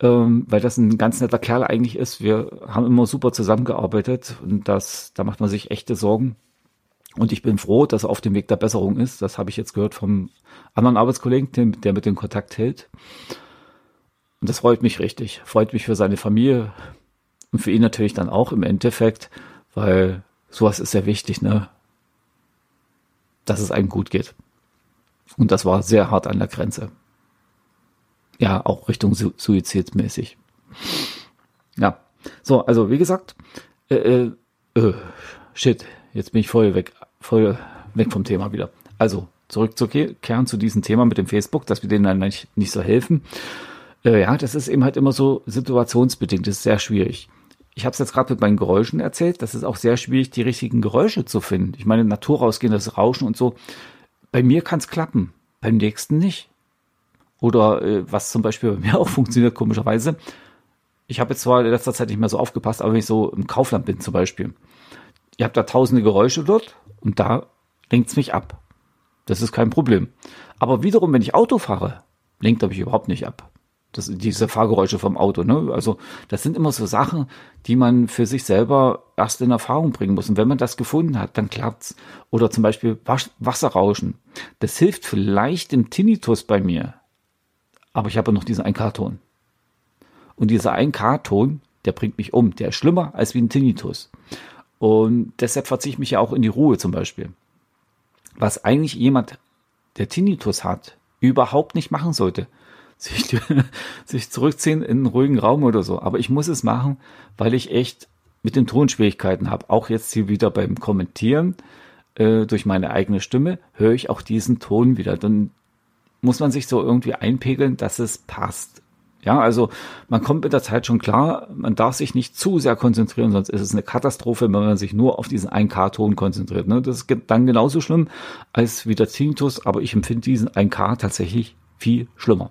Ähm, 0.00 0.46
weil 0.48 0.60
das 0.60 0.76
ein 0.76 0.96
ganz 0.96 1.20
netter 1.20 1.38
Kerl 1.38 1.64
eigentlich 1.64 1.96
ist. 1.96 2.22
Wir 2.22 2.50
haben 2.66 2.86
immer 2.86 3.06
super 3.06 3.32
zusammengearbeitet 3.32 4.36
und 4.42 4.68
das, 4.68 5.12
da 5.14 5.24
macht 5.24 5.40
man 5.40 5.48
sich 5.48 5.70
echte 5.70 5.96
Sorgen. 5.96 6.36
Und 7.18 7.32
ich 7.32 7.42
bin 7.42 7.58
froh, 7.58 7.86
dass 7.86 8.04
er 8.04 8.10
auf 8.10 8.20
dem 8.20 8.34
Weg 8.34 8.48
der 8.48 8.56
Besserung 8.56 8.98
ist. 8.98 9.22
Das 9.22 9.38
habe 9.38 9.50
ich 9.50 9.56
jetzt 9.56 9.72
gehört 9.72 9.94
vom 9.94 10.30
anderen 10.74 10.96
Arbeitskollegen, 10.96 11.80
der 11.80 11.92
mit 11.92 12.06
dem 12.06 12.14
Kontakt 12.14 12.58
hält. 12.58 12.88
Und 14.40 14.48
das 14.48 14.60
freut 14.60 14.82
mich 14.82 15.00
richtig. 15.00 15.42
Freut 15.44 15.72
mich 15.72 15.84
für 15.84 15.96
seine 15.96 16.16
Familie 16.16 16.72
und 17.50 17.58
für 17.60 17.72
ihn 17.72 17.82
natürlich 17.82 18.14
dann 18.14 18.28
auch 18.28 18.52
im 18.52 18.62
Endeffekt, 18.62 19.30
weil 19.74 20.22
sowas 20.48 20.78
ist 20.78 20.92
sehr 20.92 21.06
wichtig, 21.06 21.42
ne? 21.42 21.68
Dass 23.44 23.60
es 23.60 23.72
einem 23.72 23.88
gut 23.88 24.10
geht. 24.10 24.34
Und 25.36 25.50
das 25.50 25.64
war 25.64 25.82
sehr 25.82 26.10
hart 26.10 26.26
an 26.26 26.38
der 26.38 26.48
Grenze. 26.48 26.90
Ja, 28.38 28.64
auch 28.64 28.88
Richtung 28.88 29.14
Su 29.14 29.32
Suizidmäßig. 29.36 30.38
Ja. 31.76 31.98
So, 32.42 32.64
also 32.66 32.90
wie 32.90 32.98
gesagt, 32.98 33.34
äh, 33.90 33.96
äh, 33.96 34.32
äh, 34.74 34.94
shit, 35.54 35.84
jetzt 36.12 36.32
bin 36.32 36.40
ich 36.40 36.48
voll 36.48 36.74
weg 36.74 36.92
voll 37.20 37.58
weg 37.94 38.12
vom 38.12 38.24
Thema 38.24 38.52
wieder. 38.52 38.70
Also 38.98 39.28
zurückzukehren 39.48 40.46
zu 40.46 40.56
diesem 40.56 40.82
Thema 40.82 41.06
mit 41.06 41.18
dem 41.18 41.26
Facebook, 41.26 41.66
dass 41.66 41.82
wir 41.82 41.88
denen 41.88 42.04
dann 42.04 42.18
nicht, 42.18 42.48
nicht 42.56 42.70
so 42.70 42.82
helfen. 42.82 43.22
Äh, 44.04 44.20
ja, 44.20 44.36
das 44.36 44.54
ist 44.54 44.68
eben 44.68 44.84
halt 44.84 44.96
immer 44.96 45.12
so 45.12 45.42
situationsbedingt, 45.46 46.46
das 46.46 46.56
ist 46.56 46.62
sehr 46.62 46.78
schwierig. 46.78 47.28
Ich 47.74 47.84
habe 47.84 47.92
es 47.92 47.98
jetzt 47.98 48.12
gerade 48.12 48.32
mit 48.32 48.40
meinen 48.40 48.56
Geräuschen 48.56 49.00
erzählt, 49.00 49.40
das 49.40 49.54
ist 49.54 49.64
auch 49.64 49.76
sehr 49.76 49.96
schwierig, 49.96 50.30
die 50.30 50.42
richtigen 50.42 50.80
Geräusche 50.80 51.24
zu 51.24 51.40
finden. 51.40 51.74
Ich 51.78 51.86
meine, 51.86 52.04
Natur 52.04 52.40
rausgehen, 52.40 52.72
das 52.72 52.98
Rauschen 52.98 53.26
und 53.26 53.36
so. 53.36 53.54
Bei 54.32 54.42
mir 54.42 54.62
kann 54.62 54.80
es 54.80 54.88
klappen, 54.88 55.32
beim 55.60 55.76
nächsten 55.76 56.18
nicht. 56.18 56.48
Oder 57.40 57.82
äh, 57.82 58.12
was 58.12 58.32
zum 58.32 58.42
Beispiel 58.42 58.72
bei 58.72 58.86
mir 58.86 58.98
auch 58.98 59.08
funktioniert, 59.08 59.54
komischerweise. 59.54 60.16
Ich 61.06 61.20
habe 61.20 61.30
jetzt 61.30 61.42
zwar 61.42 61.60
in 61.60 61.68
letzter 61.68 61.94
Zeit 61.94 62.08
nicht 62.08 62.18
mehr 62.18 62.28
so 62.28 62.38
aufgepasst, 62.38 62.82
aber 62.82 62.92
wenn 62.92 62.98
ich 62.98 63.06
so 63.06 63.30
im 63.30 63.46
Kaufland 63.46 63.86
bin 63.86 64.00
zum 64.00 64.12
Beispiel, 64.12 64.52
ihr 65.38 65.44
habt 65.46 65.56
da 65.56 65.62
tausende 65.62 66.02
Geräusche 66.02 66.44
dort 66.44 66.76
und 67.00 67.18
da 67.18 67.46
lenkt 67.90 68.10
es 68.10 68.16
mich 68.16 68.34
ab. 68.34 68.60
Das 69.24 69.40
ist 69.40 69.52
kein 69.52 69.70
Problem. 69.70 70.08
Aber 70.58 70.82
wiederum, 70.82 71.12
wenn 71.12 71.22
ich 71.22 71.34
Auto 71.34 71.58
fahre, 71.58 72.02
lenkt 72.40 72.62
er 72.62 72.68
mich 72.68 72.78
überhaupt 72.78 73.08
nicht 73.08 73.26
ab. 73.26 73.50
Das 73.92 74.10
diese 74.12 74.48
Fahrgeräusche 74.48 74.98
vom 74.98 75.16
Auto. 75.16 75.44
Ne? 75.44 75.72
Also 75.72 75.96
das 76.28 76.42
sind 76.42 76.56
immer 76.56 76.72
so 76.72 76.84
Sachen, 76.84 77.26
die 77.66 77.76
man 77.76 78.08
für 78.08 78.26
sich 78.26 78.44
selber 78.44 79.04
erst 79.16 79.40
in 79.40 79.50
Erfahrung 79.50 79.92
bringen 79.92 80.14
muss. 80.14 80.28
Und 80.28 80.36
wenn 80.36 80.48
man 80.48 80.58
das 80.58 80.76
gefunden 80.76 81.18
hat, 81.18 81.38
dann 81.38 81.48
klappt's. 81.48 81.96
Oder 82.30 82.50
zum 82.50 82.62
Beispiel 82.62 82.98
Wasserrauschen. 83.38 84.14
Das 84.58 84.76
hilft 84.76 85.06
vielleicht 85.06 85.72
im 85.72 85.88
Tinnitus 85.88 86.42
bei 86.42 86.60
mir. 86.60 86.94
Aber 87.94 88.08
ich 88.08 88.18
habe 88.18 88.32
noch 88.32 88.44
diesen 88.44 88.64
1K-Ton. 88.64 89.18
Und 90.36 90.50
dieser 90.50 90.74
1K-Ton, 90.74 91.60
der 91.84 91.92
bringt 91.92 92.18
mich 92.18 92.34
um. 92.34 92.54
Der 92.54 92.68
ist 92.68 92.76
schlimmer 92.76 93.14
als 93.14 93.34
wie 93.34 93.40
ein 93.40 93.48
Tinnitus. 93.48 94.10
Und 94.78 95.32
deshalb 95.40 95.66
verziehe 95.66 95.92
ich 95.92 95.98
mich 95.98 96.12
ja 96.12 96.20
auch 96.20 96.32
in 96.32 96.42
die 96.42 96.48
Ruhe 96.48 96.78
zum 96.78 96.92
Beispiel. 96.92 97.30
Was 98.36 98.64
eigentlich 98.64 98.94
jemand, 98.94 99.38
der 99.96 100.08
Tinnitus 100.08 100.62
hat, 100.62 100.96
überhaupt 101.20 101.74
nicht 101.74 101.90
machen 101.90 102.12
sollte. 102.12 102.46
Sich, 103.00 103.40
sich 104.06 104.28
zurückziehen 104.30 104.82
in 104.82 104.98
einen 104.98 105.06
ruhigen 105.06 105.38
Raum 105.38 105.62
oder 105.62 105.84
so. 105.84 106.02
Aber 106.02 106.18
ich 106.18 106.30
muss 106.30 106.48
es 106.48 106.64
machen, 106.64 106.96
weil 107.36 107.54
ich 107.54 107.70
echt 107.70 108.08
mit 108.42 108.56
den 108.56 108.66
Tonschwierigkeiten 108.66 109.50
habe. 109.50 109.70
Auch 109.70 109.88
jetzt 109.88 110.12
hier 110.12 110.26
wieder 110.26 110.50
beim 110.50 110.80
Kommentieren 110.80 111.54
äh, 112.16 112.44
durch 112.46 112.66
meine 112.66 112.90
eigene 112.90 113.20
Stimme 113.20 113.60
höre 113.72 113.92
ich 113.92 114.10
auch 114.10 114.20
diesen 114.20 114.58
Ton 114.58 114.96
wieder. 114.96 115.16
Dann 115.16 115.50
muss 116.20 116.40
man 116.40 116.50
sich 116.50 116.66
so 116.66 116.82
irgendwie 116.82 117.14
einpegeln, 117.14 117.76
dass 117.76 118.00
es 118.00 118.18
passt. 118.18 118.82
Ja, 119.28 119.40
also 119.40 119.68
man 120.08 120.22
kommt 120.22 120.44
mit 120.44 120.54
der 120.54 120.62
Zeit 120.62 120.86
schon 120.86 120.98
klar, 120.98 121.48
man 121.54 121.74
darf 121.74 121.96
sich 121.96 122.14
nicht 122.14 122.34
zu 122.34 122.60
sehr 122.60 122.76
konzentrieren, 122.76 123.30
sonst 123.30 123.50
ist 123.50 123.60
es 123.60 123.72
eine 123.72 123.82
Katastrophe, 123.82 124.46
wenn 124.46 124.52
man 124.52 124.78
sich 124.78 124.94
nur 124.94 125.18
auf 125.18 125.28
diesen 125.28 125.50
1K-Ton 125.50 126.16
konzentriert. 126.16 126.66
Ne? 126.66 126.80
Das 126.80 127.02
ist 127.02 127.14
dann 127.26 127.46
genauso 127.46 127.82
schlimm 127.82 128.08
als 128.54 128.86
wie 128.86 128.94
der 128.94 129.06
Tinnitus, 129.06 129.66
aber 129.66 129.82
ich 129.82 129.92
empfinde 129.92 130.22
diesen 130.22 130.48
1K 130.48 130.96
tatsächlich 130.96 131.56
viel 131.76 132.08
schlimmer. 132.16 132.50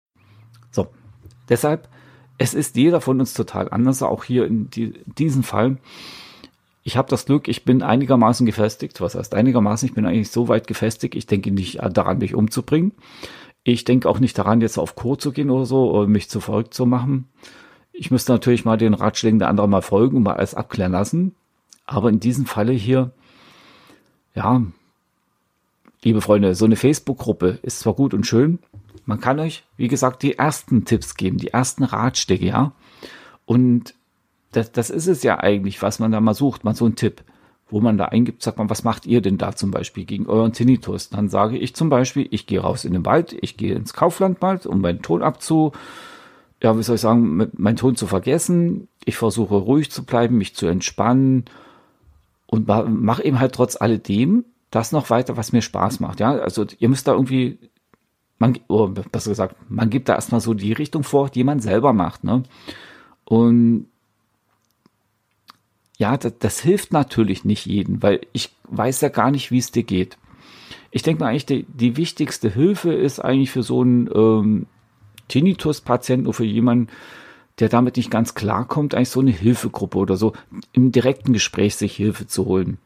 deshalb, 1.51 1.87
es 2.39 2.55
ist 2.55 2.75
jeder 2.75 3.01
von 3.01 3.19
uns 3.19 3.35
total 3.35 3.69
anders, 3.69 4.01
auch 4.01 4.23
hier 4.23 4.47
in, 4.47 4.71
die, 4.71 4.93
diesem 5.05 5.43
Fall. 5.43 5.77
Ich 6.83 6.97
habe 6.97 7.09
das 7.09 7.27
Glück, 7.27 7.47
ich 7.47 7.63
bin 7.63 7.83
einigermaßen 7.83 8.47
gefestigt. 8.47 8.99
Was 9.01 9.13
heißt 9.13 9.35
einigermaßen? 9.35 9.87
Ich 9.87 9.93
bin 9.93 10.07
eigentlich 10.07 10.31
so 10.31 10.47
weit 10.47 10.65
gefestigt, 10.65 11.13
ich 11.13 11.27
denke 11.27 11.51
nicht 11.51 11.79
daran, 11.93 12.17
mich 12.17 12.33
umzubringen. 12.33 12.93
Ich 13.63 13.85
denke 13.85 14.09
auch 14.09 14.19
nicht 14.19 14.35
daran, 14.39 14.61
jetzt 14.61 14.79
auf 14.79 14.95
Kur 14.95 15.19
zu 15.19 15.31
gehen 15.31 15.51
oder 15.51 15.65
so, 15.65 15.91
oder 15.91 16.07
mich 16.07 16.29
zu 16.29 16.39
verrückt 16.39 16.73
zu 16.73 16.87
machen. 16.87 17.27
Ich 17.93 18.09
müsste 18.09 18.31
natürlich 18.31 18.65
mal 18.65 18.77
den 18.77 18.95
Ratschlägen 18.95 19.37
der 19.37 19.49
anderen 19.49 19.69
mal 19.69 19.83
folgen 19.83 20.17
und 20.17 20.23
mal 20.23 20.37
alles 20.37 20.55
abklären 20.55 20.93
lassen. 20.93 21.35
Aber 21.85 22.09
in 22.09 22.19
diesem 22.19 22.47
Falle 22.47 22.71
hier, 22.71 23.11
ja, 24.33 24.63
liebe 26.03 26.21
Freunde, 26.21 26.55
so 26.55 26.65
eine 26.65 26.77
Facebook-Gruppe 26.77 27.59
ist 27.61 27.81
zwar 27.81 27.93
gut 27.93 28.15
und 28.15 28.25
schön, 28.25 28.57
man 29.05 29.19
kann 29.19 29.39
euch, 29.39 29.63
wie 29.77 29.87
gesagt, 29.87 30.23
die 30.23 30.37
ersten 30.37 30.85
Tipps 30.85 31.15
geben, 31.15 31.37
die 31.37 31.49
ersten 31.49 31.83
Ratschläge, 31.83 32.47
ja. 32.47 32.73
Und 33.45 33.95
das, 34.51 34.71
das 34.71 34.89
ist 34.89 35.07
es 35.07 35.23
ja 35.23 35.39
eigentlich, 35.39 35.81
was 35.81 35.99
man 35.99 36.11
da 36.11 36.19
mal 36.19 36.33
sucht, 36.33 36.63
mal 36.63 36.75
so 36.75 36.85
ein 36.85 36.95
Tipp, 36.95 37.23
wo 37.69 37.79
man 37.79 37.97
da 37.97 38.05
eingibt, 38.05 38.43
sagt 38.43 38.57
man, 38.57 38.69
was 38.69 38.83
macht 38.83 39.05
ihr 39.05 39.21
denn 39.21 39.37
da 39.37 39.55
zum 39.55 39.71
Beispiel 39.71 40.05
gegen 40.05 40.27
euren 40.27 40.53
Tinnitus? 40.53 41.09
Dann 41.09 41.29
sage 41.29 41.57
ich 41.57 41.73
zum 41.73 41.89
Beispiel, 41.89 42.27
ich 42.31 42.47
gehe 42.47 42.59
raus 42.59 42.85
in 42.85 42.93
den 42.93 43.05
Wald, 43.05 43.35
ich 43.41 43.57
gehe 43.57 43.75
ins 43.75 43.93
Kauflandwald, 43.93 44.65
um 44.65 44.81
meinen 44.81 45.01
Ton 45.01 45.23
abzu, 45.23 45.71
ja, 46.61 46.77
wie 46.77 46.83
soll 46.83 46.95
ich 46.95 47.01
sagen, 47.01 47.49
meinen 47.53 47.77
Ton 47.77 47.95
zu 47.95 48.05
vergessen. 48.05 48.87
Ich 49.03 49.17
versuche 49.17 49.55
ruhig 49.55 49.89
zu 49.89 50.05
bleiben, 50.05 50.37
mich 50.37 50.55
zu 50.55 50.67
entspannen 50.67 51.45
und 52.45 52.67
mache 52.67 53.23
eben 53.23 53.39
halt 53.39 53.55
trotz 53.55 53.79
alledem 53.79 54.45
das 54.69 54.91
noch 54.91 55.09
weiter, 55.09 55.37
was 55.37 55.51
mir 55.51 55.61
Spaß 55.61 55.99
macht. 55.99 56.19
Ja, 56.19 56.31
also 56.31 56.65
ihr 56.79 56.87
müsst 56.87 57.07
da 57.07 57.13
irgendwie 57.13 57.57
man, 58.41 58.59
oh, 58.67 58.87
besser 58.87 59.29
gesagt, 59.29 59.55
man 59.69 59.89
gibt 59.91 60.09
da 60.09 60.15
erstmal 60.15 60.41
so 60.41 60.53
die 60.55 60.73
Richtung 60.73 61.03
vor, 61.03 61.29
die 61.29 61.43
man 61.43 61.59
selber 61.59 61.93
macht. 61.93 62.23
Ne? 62.23 62.43
Und 63.23 63.85
ja, 65.97 66.17
das, 66.17 66.33
das 66.39 66.59
hilft 66.59 66.91
natürlich 66.91 67.45
nicht 67.45 67.67
jedem, 67.67 68.01
weil 68.01 68.21
ich 68.33 68.49
weiß 68.63 69.01
ja 69.01 69.09
gar 69.09 69.29
nicht, 69.29 69.51
wie 69.51 69.59
es 69.59 69.71
dir 69.71 69.83
geht. 69.83 70.17
Ich 70.89 71.03
denke 71.03 71.23
mal 71.23 71.29
eigentlich, 71.29 71.45
die, 71.45 71.65
die, 71.65 71.95
wichtigste 71.97 72.49
Hilfe 72.49 72.91
ist 72.91 73.19
eigentlich 73.19 73.51
für 73.51 73.61
so 73.61 73.81
einen 73.81 74.09
ähm, 74.13 74.65
Tinnitus-Patienten 75.27 76.25
oder 76.25 76.33
für 76.33 76.43
jemanden, 76.43 76.87
der 77.59 77.69
damit 77.69 77.95
nicht 77.95 78.09
ganz 78.09 78.33
klarkommt, 78.33 78.95
eigentlich 78.95 79.09
so 79.09 79.19
eine 79.19 79.31
Hilfegruppe 79.31 79.99
oder 79.99 80.17
so 80.17 80.33
im 80.73 80.91
direkten 80.91 81.31
Gespräch 81.31 81.75
sich 81.75 81.95
Hilfe 81.95 82.25
zu 82.25 82.45
holen. 82.45 82.79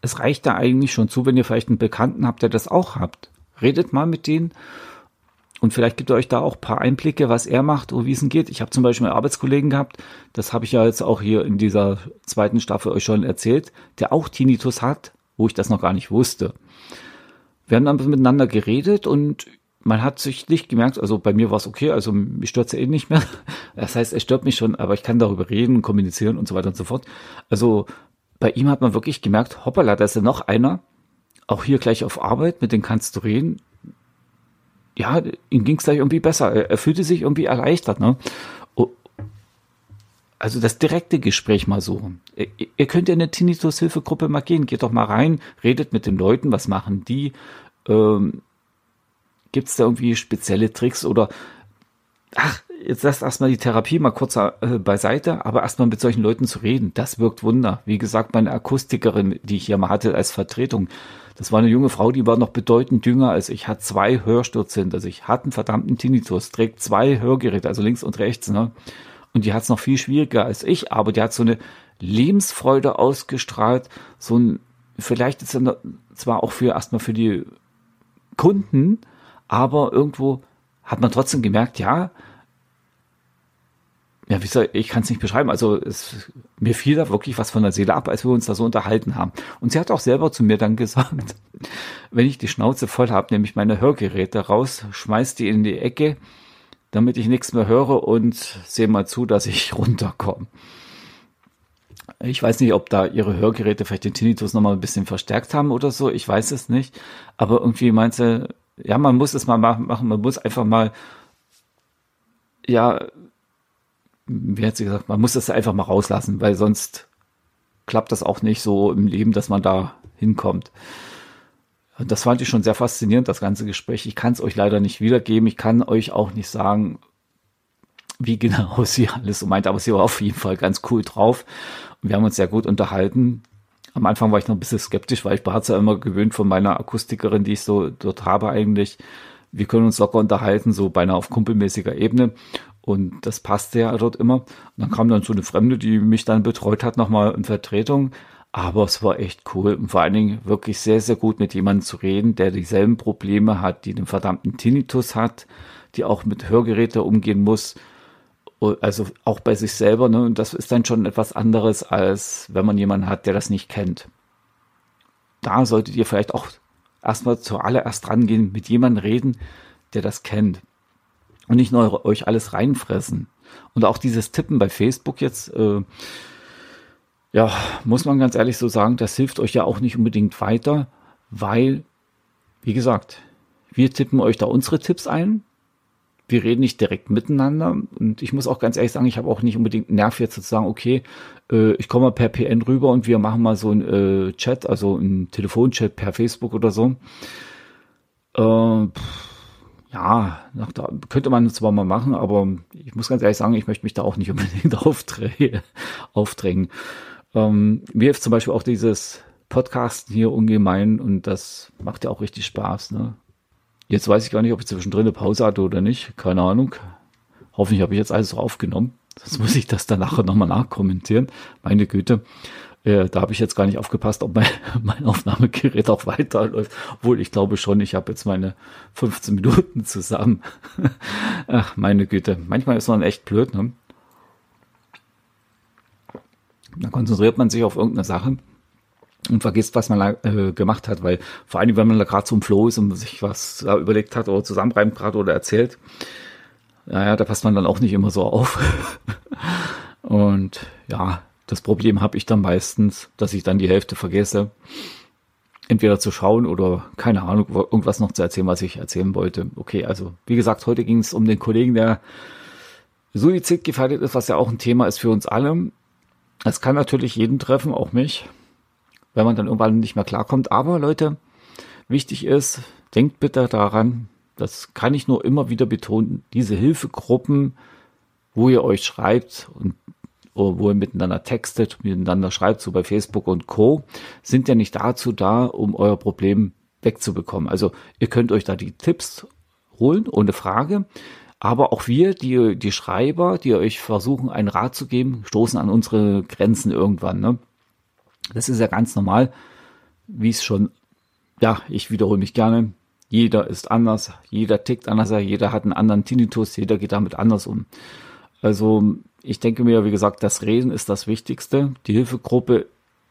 Es 0.00 0.18
reicht 0.18 0.46
da 0.46 0.54
eigentlich 0.54 0.92
schon 0.92 1.08
zu, 1.08 1.26
wenn 1.26 1.36
ihr 1.36 1.44
vielleicht 1.44 1.68
einen 1.68 1.78
Bekannten 1.78 2.26
habt, 2.26 2.42
der 2.42 2.48
das 2.48 2.66
auch 2.66 2.96
habt. 2.96 3.30
Redet 3.60 3.92
mal 3.92 4.06
mit 4.06 4.26
denen 4.26 4.52
und 5.60 5.72
vielleicht 5.74 5.96
gibt 5.96 6.10
er 6.10 6.16
euch 6.16 6.28
da 6.28 6.38
auch 6.38 6.54
ein 6.54 6.60
paar 6.60 6.80
Einblicke, 6.80 7.28
was 7.28 7.46
er 7.46 7.62
macht 7.62 7.92
und 7.92 8.06
wie 8.06 8.12
es 8.12 8.22
ihm 8.22 8.28
geht. 8.28 8.48
Ich 8.48 8.60
habe 8.60 8.70
zum 8.70 8.82
Beispiel 8.82 9.06
einen 9.06 9.16
Arbeitskollegen 9.16 9.70
gehabt, 9.70 9.96
das 10.32 10.52
habe 10.52 10.64
ich 10.64 10.72
ja 10.72 10.84
jetzt 10.84 11.02
auch 11.02 11.20
hier 11.20 11.44
in 11.44 11.58
dieser 11.58 11.98
zweiten 12.24 12.60
Staffel 12.60 12.92
euch 12.92 13.04
schon 13.04 13.24
erzählt, 13.24 13.72
der 13.98 14.12
auch 14.12 14.28
Tinnitus 14.28 14.82
hat, 14.82 15.12
wo 15.36 15.46
ich 15.46 15.54
das 15.54 15.68
noch 15.68 15.80
gar 15.80 15.92
nicht 15.92 16.10
wusste. 16.10 16.54
Wir 17.66 17.76
haben 17.76 17.84
dann 17.84 17.96
miteinander 17.96 18.46
geredet 18.46 19.06
und 19.06 19.46
man 19.80 20.02
hat 20.02 20.18
sich 20.18 20.48
nicht 20.48 20.68
gemerkt, 20.68 20.98
also 20.98 21.18
bei 21.18 21.32
mir 21.32 21.50
war 21.50 21.56
es 21.56 21.66
okay, 21.66 21.90
also 21.90 22.12
mich 22.12 22.50
stört 22.50 22.68
es 22.68 22.74
eh 22.74 22.86
nicht 22.86 23.10
mehr. 23.10 23.22
Das 23.76 23.94
heißt, 23.94 24.12
er 24.12 24.18
stört 24.18 24.44
mich 24.44 24.56
schon, 24.56 24.74
aber 24.74 24.94
ich 24.94 25.04
kann 25.04 25.20
darüber 25.20 25.50
reden 25.50 25.76
und 25.76 25.82
kommunizieren 25.82 26.36
und 26.36 26.48
so 26.48 26.56
weiter 26.56 26.66
und 26.66 26.76
so 26.76 26.82
fort. 26.82 27.04
Also 27.48 27.86
bei 28.40 28.50
ihm 28.50 28.68
hat 28.68 28.80
man 28.80 28.92
wirklich 28.92 29.22
gemerkt, 29.22 29.64
hoppala, 29.64 29.94
da 29.94 30.04
ist 30.04 30.16
ja 30.16 30.22
noch 30.22 30.40
einer, 30.40 30.80
auch 31.48 31.64
hier 31.64 31.78
gleich 31.78 32.04
auf 32.04 32.22
Arbeit, 32.22 32.62
mit 32.62 32.70
dem 32.70 32.82
kannst 32.82 33.16
du 33.16 33.20
reden. 33.20 33.60
Ja, 34.96 35.22
ihm 35.50 35.64
ging 35.64 35.78
es 35.78 35.84
gleich 35.84 35.98
irgendwie 35.98 36.20
besser. 36.20 36.52
Er, 36.52 36.70
er, 36.70 36.78
fühlte 36.78 37.02
sich 37.02 37.22
irgendwie 37.22 37.46
erleichtert. 37.46 37.98
Ne? 37.98 38.16
Also 40.38 40.60
das 40.60 40.78
direkte 40.78 41.18
Gespräch 41.18 41.66
mal 41.66 41.80
suchen. 41.80 42.20
Ihr, 42.36 42.48
ihr 42.76 42.86
könnt 42.86 43.08
ja 43.08 43.14
in 43.14 43.20
eine 43.20 43.30
Tinnitus-Hilfegruppe 43.30 44.28
mal 44.28 44.40
gehen. 44.40 44.66
Geht 44.66 44.82
doch 44.82 44.92
mal 44.92 45.04
rein, 45.04 45.40
redet 45.64 45.92
mit 45.92 46.06
den 46.06 46.16
Leuten, 46.16 46.52
was 46.52 46.68
machen 46.68 47.04
die. 47.04 47.32
Ähm, 47.88 48.42
Gibt 49.50 49.68
es 49.68 49.76
da 49.76 49.84
irgendwie 49.84 50.14
spezielle 50.14 50.72
Tricks 50.72 51.04
oder 51.04 51.28
ach, 52.36 52.62
jetzt 52.84 53.02
lasst 53.02 53.22
erstmal 53.22 53.50
die 53.50 53.56
Therapie 53.56 53.98
mal 53.98 54.10
kurz 54.10 54.36
äh, 54.36 54.50
beiseite, 54.78 55.44
aber 55.44 55.62
erstmal 55.62 55.88
mit 55.88 56.00
solchen 56.00 56.22
Leuten 56.22 56.46
zu 56.46 56.60
reden, 56.60 56.92
das 56.94 57.18
wirkt 57.18 57.42
Wunder. 57.42 57.82
Wie 57.84 57.98
gesagt, 57.98 58.34
meine 58.34 58.52
Akustikerin, 58.52 59.40
die 59.42 59.56
ich 59.56 59.66
hier 59.66 59.78
mal 59.78 59.88
hatte 59.88 60.14
als 60.14 60.30
Vertretung, 60.30 60.88
das 61.36 61.52
war 61.52 61.60
eine 61.60 61.68
junge 61.68 61.88
Frau, 61.88 62.10
die 62.10 62.26
war 62.26 62.36
noch 62.36 62.48
bedeutend 62.48 63.06
jünger 63.06 63.30
als 63.30 63.48
ich, 63.48 63.68
hat 63.68 63.82
zwei 63.82 64.24
Hörstürze 64.24 64.80
hinter 64.80 65.00
sich, 65.00 65.28
hat 65.28 65.44
einen 65.44 65.52
verdammten 65.52 65.96
Tinnitus, 65.96 66.50
trägt 66.50 66.80
zwei 66.80 67.20
Hörgeräte, 67.20 67.68
also 67.68 67.82
links 67.82 68.02
und 68.02 68.18
rechts, 68.18 68.50
ne? 68.50 68.72
Und 69.34 69.44
die 69.44 69.52
hat 69.52 69.62
es 69.62 69.68
noch 69.68 69.78
viel 69.78 69.98
schwieriger 69.98 70.46
als 70.46 70.64
ich, 70.64 70.90
aber 70.90 71.12
die 71.12 71.20
hat 71.20 71.32
so 71.32 71.42
eine 71.42 71.58
Lebensfreude 72.00 72.98
ausgestrahlt, 72.98 73.88
so 74.18 74.38
ein, 74.38 74.60
vielleicht 74.98 75.42
ist 75.42 75.54
er 75.54 75.76
zwar 76.14 76.42
auch 76.42 76.52
für 76.52 76.68
erstmal 76.68 76.98
für 76.98 77.12
die 77.12 77.44
Kunden, 78.36 78.98
aber 79.46 79.92
irgendwo 79.92 80.42
hat 80.82 81.00
man 81.00 81.10
trotzdem 81.10 81.42
gemerkt, 81.42 81.78
ja, 81.78 82.10
ja, 84.28 84.42
wie 84.42 84.46
soll, 84.46 84.68
ich 84.74 84.88
kann 84.88 85.02
es 85.02 85.08
nicht 85.08 85.20
beschreiben. 85.20 85.48
Also 85.48 85.76
es, 85.76 86.30
mir 86.60 86.74
fiel 86.74 86.96
da 86.96 87.08
wirklich 87.08 87.38
was 87.38 87.50
von 87.50 87.62
der 87.62 87.72
Seele 87.72 87.94
ab, 87.94 88.08
als 88.08 88.24
wir 88.24 88.30
uns 88.30 88.44
da 88.46 88.54
so 88.54 88.64
unterhalten 88.64 89.14
haben. 89.14 89.32
Und 89.60 89.72
sie 89.72 89.78
hat 89.80 89.90
auch 89.90 90.00
selber 90.00 90.30
zu 90.32 90.44
mir 90.44 90.58
dann 90.58 90.76
gesagt, 90.76 91.14
wenn 92.10 92.26
ich 92.26 92.36
die 92.36 92.48
Schnauze 92.48 92.88
voll 92.88 93.08
habe, 93.08 93.28
nehme 93.30 93.46
ich 93.46 93.56
meine 93.56 93.80
Hörgeräte 93.80 94.40
raus, 94.40 94.84
schmeiß 94.90 95.34
die 95.34 95.48
in 95.48 95.64
die 95.64 95.78
Ecke, 95.78 96.18
damit 96.90 97.16
ich 97.16 97.28
nichts 97.28 97.54
mehr 97.54 97.66
höre 97.66 98.06
und 98.06 98.34
sehe 98.34 98.88
mal 98.88 99.06
zu, 99.06 99.24
dass 99.24 99.46
ich 99.46 99.74
runterkomme. 99.78 100.46
Ich 102.20 102.42
weiß 102.42 102.60
nicht, 102.60 102.72
ob 102.74 102.90
da 102.90 103.06
ihre 103.06 103.36
Hörgeräte 103.36 103.84
vielleicht 103.84 104.04
den 104.04 104.14
Tinnitus 104.14 104.52
nochmal 104.52 104.74
ein 104.74 104.80
bisschen 104.80 105.06
verstärkt 105.06 105.54
haben 105.54 105.70
oder 105.70 105.90
so. 105.90 106.10
Ich 106.10 106.26
weiß 106.26 106.50
es 106.50 106.68
nicht. 106.68 106.98
Aber 107.36 107.60
irgendwie 107.60 107.92
meinte, 107.92 108.54
ja, 108.76 108.98
man 108.98 109.16
muss 109.16 109.34
es 109.34 109.46
mal 109.46 109.56
machen. 109.56 109.86
Man 109.86 110.20
muss 110.20 110.36
einfach 110.36 110.64
mal, 110.64 110.92
ja, 112.66 113.06
wie 114.28 114.66
hat 114.66 114.76
sie 114.76 114.84
gesagt, 114.84 115.08
man 115.08 115.20
muss 115.20 115.32
das 115.32 115.50
einfach 115.50 115.72
mal 115.72 115.82
rauslassen, 115.82 116.40
weil 116.40 116.54
sonst 116.54 117.08
klappt 117.86 118.12
das 118.12 118.22
auch 118.22 118.42
nicht 118.42 118.62
so 118.62 118.92
im 118.92 119.06
Leben, 119.06 119.32
dass 119.32 119.48
man 119.48 119.62
da 119.62 119.94
hinkommt. 120.16 120.70
Das 121.98 122.22
fand 122.22 122.40
ich 122.40 122.48
schon 122.48 122.62
sehr 122.62 122.74
faszinierend, 122.74 123.26
das 123.26 123.40
ganze 123.40 123.64
Gespräch. 123.64 124.06
Ich 124.06 124.14
kann 124.14 124.32
es 124.32 124.40
euch 124.40 124.54
leider 124.54 124.78
nicht 124.78 125.00
wiedergeben. 125.00 125.48
Ich 125.48 125.56
kann 125.56 125.82
euch 125.82 126.12
auch 126.12 126.32
nicht 126.32 126.48
sagen, 126.48 127.00
wie 128.20 128.38
genau 128.38 128.84
sie 128.84 129.08
alles 129.08 129.40
so 129.40 129.46
meint, 129.46 129.66
aber 129.66 129.80
sie 129.80 129.92
war 129.92 130.02
auf 130.02 130.20
jeden 130.20 130.38
Fall 130.38 130.56
ganz 130.56 130.82
cool 130.90 131.02
drauf. 131.02 131.44
Und 132.02 132.10
wir 132.10 132.16
haben 132.16 132.24
uns 132.24 132.36
sehr 132.36 132.46
gut 132.46 132.66
unterhalten. 132.66 133.42
Am 133.94 134.06
Anfang 134.06 134.30
war 134.30 134.38
ich 134.38 134.46
noch 134.46 134.54
ein 134.54 134.60
bisschen 134.60 134.78
skeptisch, 134.78 135.24
weil 135.24 135.38
ich 135.38 135.46
war 135.46 135.56
es 135.56 135.68
ja 135.68 135.76
immer 135.76 135.98
gewöhnt 135.98 136.34
von 136.34 136.46
meiner 136.46 136.78
Akustikerin, 136.78 137.42
die 137.42 137.54
ich 137.54 137.62
so 137.62 137.90
dort 137.90 138.24
habe 138.24 138.50
eigentlich. 138.50 138.98
Wir 139.50 139.66
können 139.66 139.86
uns 139.86 139.98
locker 139.98 140.18
unterhalten, 140.18 140.72
so 140.72 140.90
beinahe 140.90 141.16
auf 141.16 141.30
kumpelmäßiger 141.30 141.96
Ebene. 141.96 142.32
Und 142.88 143.26
das 143.26 143.40
passte 143.40 143.80
ja 143.80 143.96
dort 143.98 144.16
immer. 144.16 144.36
Und 144.36 144.46
dann 144.78 144.90
kam 144.90 145.08
dann 145.08 145.22
so 145.22 145.34
eine 145.34 145.42
Fremde, 145.42 145.76
die 145.76 145.98
mich 145.98 146.24
dann 146.24 146.42
betreut 146.42 146.82
hat, 146.82 146.96
nochmal 146.96 147.34
in 147.34 147.44
Vertretung. 147.44 148.12
Aber 148.50 148.84
es 148.84 149.02
war 149.02 149.20
echt 149.20 149.42
cool 149.54 149.74
und 149.74 149.88
vor 149.88 150.00
allen 150.00 150.14
Dingen 150.14 150.40
wirklich 150.44 150.80
sehr, 150.80 151.02
sehr 151.02 151.16
gut 151.16 151.38
mit 151.38 151.52
jemandem 151.52 151.82
zu 151.82 151.98
reden, 151.98 152.34
der 152.34 152.50
dieselben 152.50 152.96
Probleme 152.96 153.60
hat, 153.60 153.84
die 153.84 153.92
den 153.92 154.06
verdammten 154.06 154.56
Tinnitus 154.56 155.14
hat, 155.14 155.46
die 155.96 156.04
auch 156.04 156.24
mit 156.24 156.48
Hörgeräten 156.48 157.02
umgehen 157.02 157.42
muss. 157.42 157.74
Also 158.80 159.06
auch 159.24 159.40
bei 159.40 159.54
sich 159.54 159.74
selber. 159.74 160.08
Ne? 160.08 160.22
Und 160.22 160.38
das 160.38 160.54
ist 160.54 160.72
dann 160.72 160.86
schon 160.86 161.04
etwas 161.04 161.34
anderes, 161.34 161.82
als 161.82 162.48
wenn 162.54 162.64
man 162.64 162.78
jemanden 162.78 163.06
hat, 163.06 163.26
der 163.26 163.34
das 163.34 163.50
nicht 163.50 163.68
kennt. 163.68 164.08
Da 165.42 165.66
solltet 165.66 165.94
ihr 165.94 166.06
vielleicht 166.06 166.32
auch 166.32 166.46
erstmal 167.02 167.38
zuallererst 167.38 168.08
rangehen, 168.08 168.50
mit 168.50 168.70
jemandem 168.70 169.02
reden, 169.04 169.36
der 169.92 170.00
das 170.00 170.22
kennt 170.22 170.62
und 171.48 171.56
nicht 171.56 171.72
nur 171.72 172.04
euch 172.04 172.26
alles 172.26 172.52
reinfressen. 172.52 173.26
Und 173.74 173.84
auch 173.84 173.98
dieses 173.98 174.30
Tippen 174.30 174.58
bei 174.58 174.68
Facebook 174.68 175.20
jetzt, 175.20 175.52
äh, 175.54 175.82
ja, 177.32 177.52
muss 177.84 178.04
man 178.04 178.18
ganz 178.18 178.34
ehrlich 178.34 178.56
so 178.56 178.68
sagen, 178.68 178.96
das 178.96 179.16
hilft 179.16 179.40
euch 179.40 179.54
ja 179.54 179.64
auch 179.64 179.80
nicht 179.80 179.96
unbedingt 179.96 180.40
weiter, 180.40 180.88
weil, 181.30 181.84
wie 182.62 182.74
gesagt, 182.74 183.22
wir 183.72 183.90
tippen 183.90 184.20
euch 184.20 184.36
da 184.36 184.46
unsere 184.46 184.78
Tipps 184.78 185.06
ein. 185.06 185.42
Wir 186.26 186.44
reden 186.44 186.60
nicht 186.60 186.80
direkt 186.80 187.10
miteinander. 187.10 187.76
Und 187.98 188.22
ich 188.22 188.32
muss 188.32 188.46
auch 188.46 188.58
ganz 188.58 188.76
ehrlich 188.76 188.92
sagen, 188.92 189.06
ich 189.06 189.16
habe 189.16 189.28
auch 189.28 189.42
nicht 189.42 189.56
unbedingt 189.56 189.90
Nerv 189.90 190.20
jetzt 190.20 190.34
zu 190.34 190.40
sagen, 190.42 190.66
okay, 190.66 191.02
äh, 191.50 191.72
ich 191.74 191.88
komme 191.88 192.06
mal 192.06 192.12
per 192.12 192.28
PN 192.28 192.62
rüber 192.62 192.90
und 192.90 193.06
wir 193.06 193.18
machen 193.18 193.42
mal 193.42 193.56
so 193.56 193.70
einen 193.70 194.28
äh, 194.28 194.32
Chat, 194.34 194.68
also 194.68 194.96
einen 194.96 195.30
Telefonchat 195.30 195.96
per 195.96 196.12
Facebook 196.12 196.54
oder 196.54 196.70
so. 196.70 196.96
Äh, 198.34 198.86
ja, 199.92 200.40
da 200.74 200.88
könnte 201.08 201.30
man 201.30 201.48
zwar 201.50 201.72
mal 201.72 201.84
machen, 201.84 202.14
aber 202.14 202.46
ich 202.72 202.94
muss 202.94 203.08
ganz 203.08 203.22
ehrlich 203.22 203.38
sagen, 203.38 203.54
ich 203.54 203.66
möchte 203.66 203.86
mich 203.86 203.94
da 203.94 204.02
auch 204.02 204.16
nicht 204.16 204.30
unbedingt 204.30 204.74
aufdrängen. 206.12 206.68
Ähm, 207.34 207.82
mir 207.92 208.04
hilft 208.04 208.22
zum 208.22 208.30
Beispiel 208.30 208.52
auch 208.52 208.62
dieses 208.62 209.22
Podcasten 209.48 210.14
hier 210.14 210.30
ungemein 210.30 211.00
und 211.00 211.22
das 211.22 211.72
macht 211.82 212.04
ja 212.04 212.10
auch 212.10 212.20
richtig 212.20 212.44
Spaß. 212.46 212.90
Ne? 212.90 213.14
Jetzt 213.88 214.08
weiß 214.08 214.24
ich 214.24 214.30
gar 214.30 214.42
nicht, 214.42 214.52
ob 214.52 214.60
ich 214.60 214.66
zwischendrin 214.66 215.02
eine 215.02 215.12
Pause 215.12 215.46
hatte 215.46 215.62
oder 215.62 215.80
nicht. 215.80 216.16
Keine 216.16 216.42
Ahnung. 216.42 216.74
Hoffentlich 217.54 217.80
habe 217.80 217.94
ich 217.94 217.98
jetzt 217.98 218.12
alles 218.12 218.34
aufgenommen. 218.34 218.92
Sonst 219.18 219.38
muss 219.38 219.56
ich 219.56 219.66
das 219.66 219.86
dann 219.86 220.00
nachher 220.00 220.22
nochmal 220.22 220.48
nachkommentieren. 220.48 221.28
Meine 221.62 221.86
Güte. 221.86 222.20
Äh, 222.84 223.08
da 223.08 223.20
habe 223.20 223.32
ich 223.32 223.38
jetzt 223.38 223.54
gar 223.54 223.66
nicht 223.66 223.78
aufgepasst, 223.78 224.22
ob 224.22 224.34
mein, 224.34 224.46
mein 224.82 225.04
Aufnahmegerät 225.04 225.90
auch 225.90 226.06
weiterläuft. 226.06 226.72
Obwohl, 226.94 227.20
ich 227.20 227.30
glaube 227.30 227.56
schon, 227.56 227.80
ich 227.80 227.94
habe 227.94 228.12
jetzt 228.12 228.24
meine 228.24 228.54
15 228.94 229.34
Minuten 229.34 229.84
zusammen. 229.84 230.42
Ach, 231.46 231.76
meine 231.76 232.06
Güte. 232.06 232.38
Manchmal 232.46 232.76
ist 232.76 232.88
man 232.88 233.02
echt 233.02 233.24
blöd, 233.24 233.54
ne? 233.54 233.72
Dann 236.76 236.92
konzentriert 236.92 237.38
man 237.38 237.50
sich 237.50 237.64
auf 237.64 237.76
irgendeine 237.76 238.04
Sache 238.04 238.36
und 239.30 239.42
vergisst, 239.42 239.74
was 239.74 239.88
man 239.88 240.16
äh, 240.22 240.52
gemacht 240.52 240.86
hat, 240.86 241.02
weil 241.02 241.18
vor 241.46 241.60
allem, 241.60 241.76
wenn 241.76 241.88
man 241.88 241.98
da 241.98 242.04
gerade 242.04 242.24
zum 242.24 242.40
Flow 242.40 242.68
ist 242.68 242.78
und 242.78 242.94
sich 242.94 243.22
was 243.22 243.64
da 243.64 243.76
überlegt 243.76 244.16
hat 244.16 244.28
oder 244.28 244.44
zusammenreimt 244.44 244.94
gerade 244.94 245.18
oder 245.18 245.32
erzählt, 245.32 245.78
naja, 246.86 247.16
da 247.16 247.24
passt 247.24 247.44
man 247.44 247.54
dann 247.54 247.66
auch 247.66 247.80
nicht 247.80 247.92
immer 247.92 248.10
so 248.10 248.22
auf. 248.22 248.58
und 250.02 250.66
ja, 250.88 251.22
das 251.48 251.62
Problem 251.62 252.00
habe 252.02 252.16
ich 252.16 252.26
dann 252.26 252.42
meistens, 252.42 253.08
dass 253.16 253.32
ich 253.32 253.42
dann 253.42 253.58
die 253.58 253.68
Hälfte 253.68 253.96
vergesse, 253.96 254.50
entweder 255.66 255.98
zu 255.98 256.10
schauen 256.10 256.46
oder 256.46 256.84
keine 256.96 257.22
Ahnung, 257.22 257.46
irgendwas 257.48 258.00
noch 258.00 258.12
zu 258.12 258.22
erzählen, 258.22 258.46
was 258.46 258.62
ich 258.62 258.76
erzählen 258.76 259.14
wollte. 259.14 259.50
Okay, 259.56 259.86
also 259.86 260.12
wie 260.26 260.36
gesagt, 260.36 260.66
heute 260.66 260.84
ging 260.84 260.98
es 260.98 261.14
um 261.14 261.24
den 261.24 261.38
Kollegen, 261.38 261.74
der 261.74 262.00
Suizid 263.14 263.64
gefährdet 263.64 264.02
ist, 264.02 264.14
was 264.14 264.28
ja 264.28 264.36
auch 264.36 264.48
ein 264.48 264.58
Thema 264.58 264.86
ist 264.86 264.98
für 264.98 265.08
uns 265.08 265.26
alle. 265.26 265.72
Es 266.44 266.60
kann 266.60 266.74
natürlich 266.74 267.16
jeden 267.16 267.38
treffen, 267.38 267.72
auch 267.72 267.92
mich, 267.92 268.28
wenn 269.14 269.24
man 269.24 269.34
dann 269.34 269.46
irgendwann 269.46 269.80
nicht 269.80 269.96
mehr 269.96 270.04
klarkommt. 270.04 270.52
Aber 270.52 270.78
Leute, 270.78 271.16
wichtig 271.88 272.26
ist, 272.26 272.60
denkt 272.94 273.20
bitte 273.20 273.48
daran, 273.48 274.08
das 274.36 274.74
kann 274.74 274.92
ich 274.92 275.08
nur 275.08 275.24
immer 275.24 275.48
wieder 275.48 275.64
betonen, 275.64 276.22
diese 276.34 276.54
Hilfegruppen, 276.54 277.56
wo 278.34 278.50
ihr 278.50 278.62
euch 278.62 278.84
schreibt 278.84 279.48
und 279.54 279.74
wo 280.38 280.70
ihr 280.70 280.74
miteinander 280.74 281.22
textet, 281.22 281.78
miteinander 281.82 282.30
schreibt, 282.30 282.60
so 282.60 282.72
bei 282.72 282.84
Facebook 282.84 283.26
und 283.26 283.46
Co., 283.46 283.82
sind 284.22 284.48
ja 284.48 284.54
nicht 284.54 284.74
dazu 284.74 285.12
da, 285.12 285.44
um 285.44 285.74
euer 285.74 285.96
Problem 285.98 286.52
wegzubekommen. 286.82 287.48
Also 287.48 287.72
ihr 287.98 288.08
könnt 288.08 288.32
euch 288.32 288.44
da 288.44 288.56
die 288.56 288.72
Tipps 288.72 289.26
holen, 289.78 290.06
ohne 290.08 290.32
Frage. 290.32 290.86
Aber 291.40 291.72
auch 291.72 291.86
wir, 291.86 292.14
die, 292.14 292.56
die 292.56 292.72
Schreiber, 292.72 293.38
die 293.38 293.54
euch 293.54 293.78
versuchen, 293.78 294.28
einen 294.28 294.48
Rat 294.48 294.74
zu 294.74 294.86
geben, 294.86 295.22
stoßen 295.26 295.58
an 295.58 295.70
unsere 295.70 296.24
Grenzen 296.24 296.72
irgendwann. 296.72 297.20
Ne? 297.20 297.38
Das 298.34 298.48
ist 298.48 298.58
ja 298.58 298.66
ganz 298.66 298.96
normal, 298.96 299.32
wie 300.08 300.30
es 300.30 300.42
schon, 300.42 300.70
ja, 301.40 301.62
ich 301.68 301.90
wiederhole 301.90 302.18
mich 302.18 302.34
gerne. 302.34 302.72
Jeder 303.08 303.46
ist 303.46 303.70
anders, 303.70 304.12
jeder 304.28 304.64
tickt 304.64 304.88
anders, 304.88 305.10
jeder 305.10 305.52
hat 305.52 305.62
einen 305.62 305.72
anderen 305.72 306.04
Tinnitus, 306.04 306.56
jeder 306.56 306.76
geht 306.76 306.92
damit 306.92 307.14
anders 307.14 307.46
um. 307.46 307.66
Also 308.42 308.96
ich 309.22 309.40
denke 309.40 309.64
mir, 309.64 309.84
wie 309.84 309.90
gesagt, 309.90 310.22
das 310.22 310.42
Reden 310.42 310.70
ist 310.70 310.88
das 310.88 311.06
Wichtigste. 311.06 311.74
Die 311.86 311.92
Hilfegruppe 311.92 312.66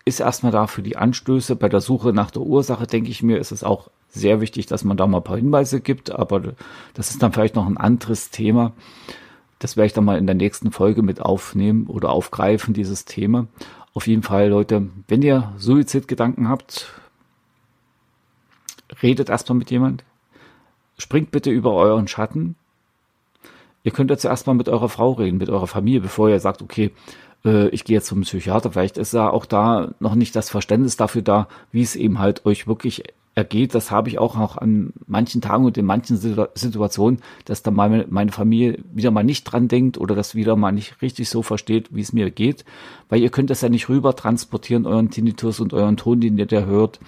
ist 0.05 0.19
erstmal 0.19 0.51
da 0.51 0.67
für 0.67 0.81
die 0.81 0.97
Anstöße. 0.97 1.55
Bei 1.55 1.69
der 1.69 1.81
Suche 1.81 2.13
nach 2.13 2.31
der 2.31 2.43
Ursache, 2.43 2.87
denke 2.87 3.09
ich 3.09 3.23
mir, 3.23 3.37
ist 3.37 3.51
es 3.51 3.63
auch 3.63 3.89
sehr 4.09 4.39
wichtig, 4.39 4.65
dass 4.65 4.83
man 4.83 4.97
da 4.97 5.05
mal 5.05 5.17
ein 5.17 5.23
paar 5.23 5.37
Hinweise 5.37 5.81
gibt, 5.81 6.11
aber 6.11 6.41
das 6.93 7.11
ist 7.11 7.21
dann 7.21 7.33
vielleicht 7.33 7.55
noch 7.55 7.67
ein 7.67 7.77
anderes 7.77 8.29
Thema. 8.29 8.71
Das 9.59 9.75
werde 9.75 9.87
ich 9.87 9.93
dann 9.93 10.05
mal 10.05 10.17
in 10.17 10.27
der 10.27 10.35
nächsten 10.35 10.71
Folge 10.71 11.01
mit 11.01 11.21
aufnehmen 11.21 11.87
oder 11.87 12.09
aufgreifen, 12.09 12.73
dieses 12.73 13.05
Thema. 13.05 13.47
Auf 13.93 14.07
jeden 14.07 14.23
Fall, 14.23 14.49
Leute, 14.49 14.87
wenn 15.07 15.21
ihr 15.21 15.53
Suizidgedanken 15.57 16.47
habt, 16.47 16.93
redet 19.01 19.29
erstmal 19.29 19.57
mit 19.57 19.71
jemand. 19.71 20.03
Springt 20.97 21.31
bitte 21.31 21.49
über 21.49 21.73
euren 21.73 22.07
Schatten. 22.07 22.55
Ihr 23.87 23.93
könnt 23.93 24.09
jetzt 24.09 24.25
erstmal 24.25 24.57
mit 24.57 24.67
eurer 24.67 24.89
Frau 24.89 25.13
reden, 25.13 25.37
mit 25.37 25.49
eurer 25.49 25.65
Familie, 25.65 26.01
bevor 26.01 26.27
ihr 26.27 26.41
sagt, 26.41 26.61
okay, 26.61 26.91
äh, 27.45 27.69
ich 27.69 27.85
gehe 27.85 27.95
jetzt 27.95 28.07
zum 28.07 28.19
Psychiater. 28.19 28.69
Vielleicht 28.69 28.97
ist 28.97 29.13
da 29.13 29.29
auch 29.29 29.45
da 29.45 29.93
noch 30.01 30.13
nicht 30.13 30.35
das 30.35 30.49
Verständnis 30.49 30.97
dafür 30.97 31.21
da, 31.21 31.47
wie 31.71 31.83
es 31.83 31.95
eben 31.95 32.19
halt 32.19 32.45
euch 32.45 32.67
wirklich 32.67 33.03
ergeht, 33.33 33.73
das 33.75 33.89
habe 33.89 34.09
ich 34.09 34.19
auch 34.19 34.35
noch 34.35 34.57
an 34.57 34.91
manchen 35.05 35.39
Tagen 35.39 35.63
und 35.63 35.77
in 35.77 35.85
manchen 35.85 36.17
Situationen, 36.17 37.21
dass 37.45 37.63
da 37.63 37.71
meine, 37.71 38.05
meine 38.09 38.33
Familie 38.33 38.83
wieder 38.93 39.11
mal 39.11 39.23
nicht 39.23 39.45
dran 39.45 39.69
denkt 39.69 39.97
oder 39.97 40.15
das 40.15 40.35
wieder 40.35 40.57
mal 40.57 40.73
nicht 40.73 41.01
richtig 41.01 41.29
so 41.29 41.41
versteht, 41.41 41.95
wie 41.95 42.01
es 42.01 42.11
mir 42.11 42.29
geht, 42.29 42.65
weil 43.07 43.21
ihr 43.21 43.29
könnt 43.29 43.51
das 43.51 43.61
ja 43.61 43.69
nicht 43.69 43.87
rüber 43.87 44.17
transportieren, 44.17 44.85
euren 44.85 45.11
Tinnitus 45.11 45.61
und 45.61 45.73
euren 45.73 45.95
Ton, 45.95 46.19
den 46.19 46.37
ihr 46.37 46.45
da 46.45 46.65
hört, 46.65 46.99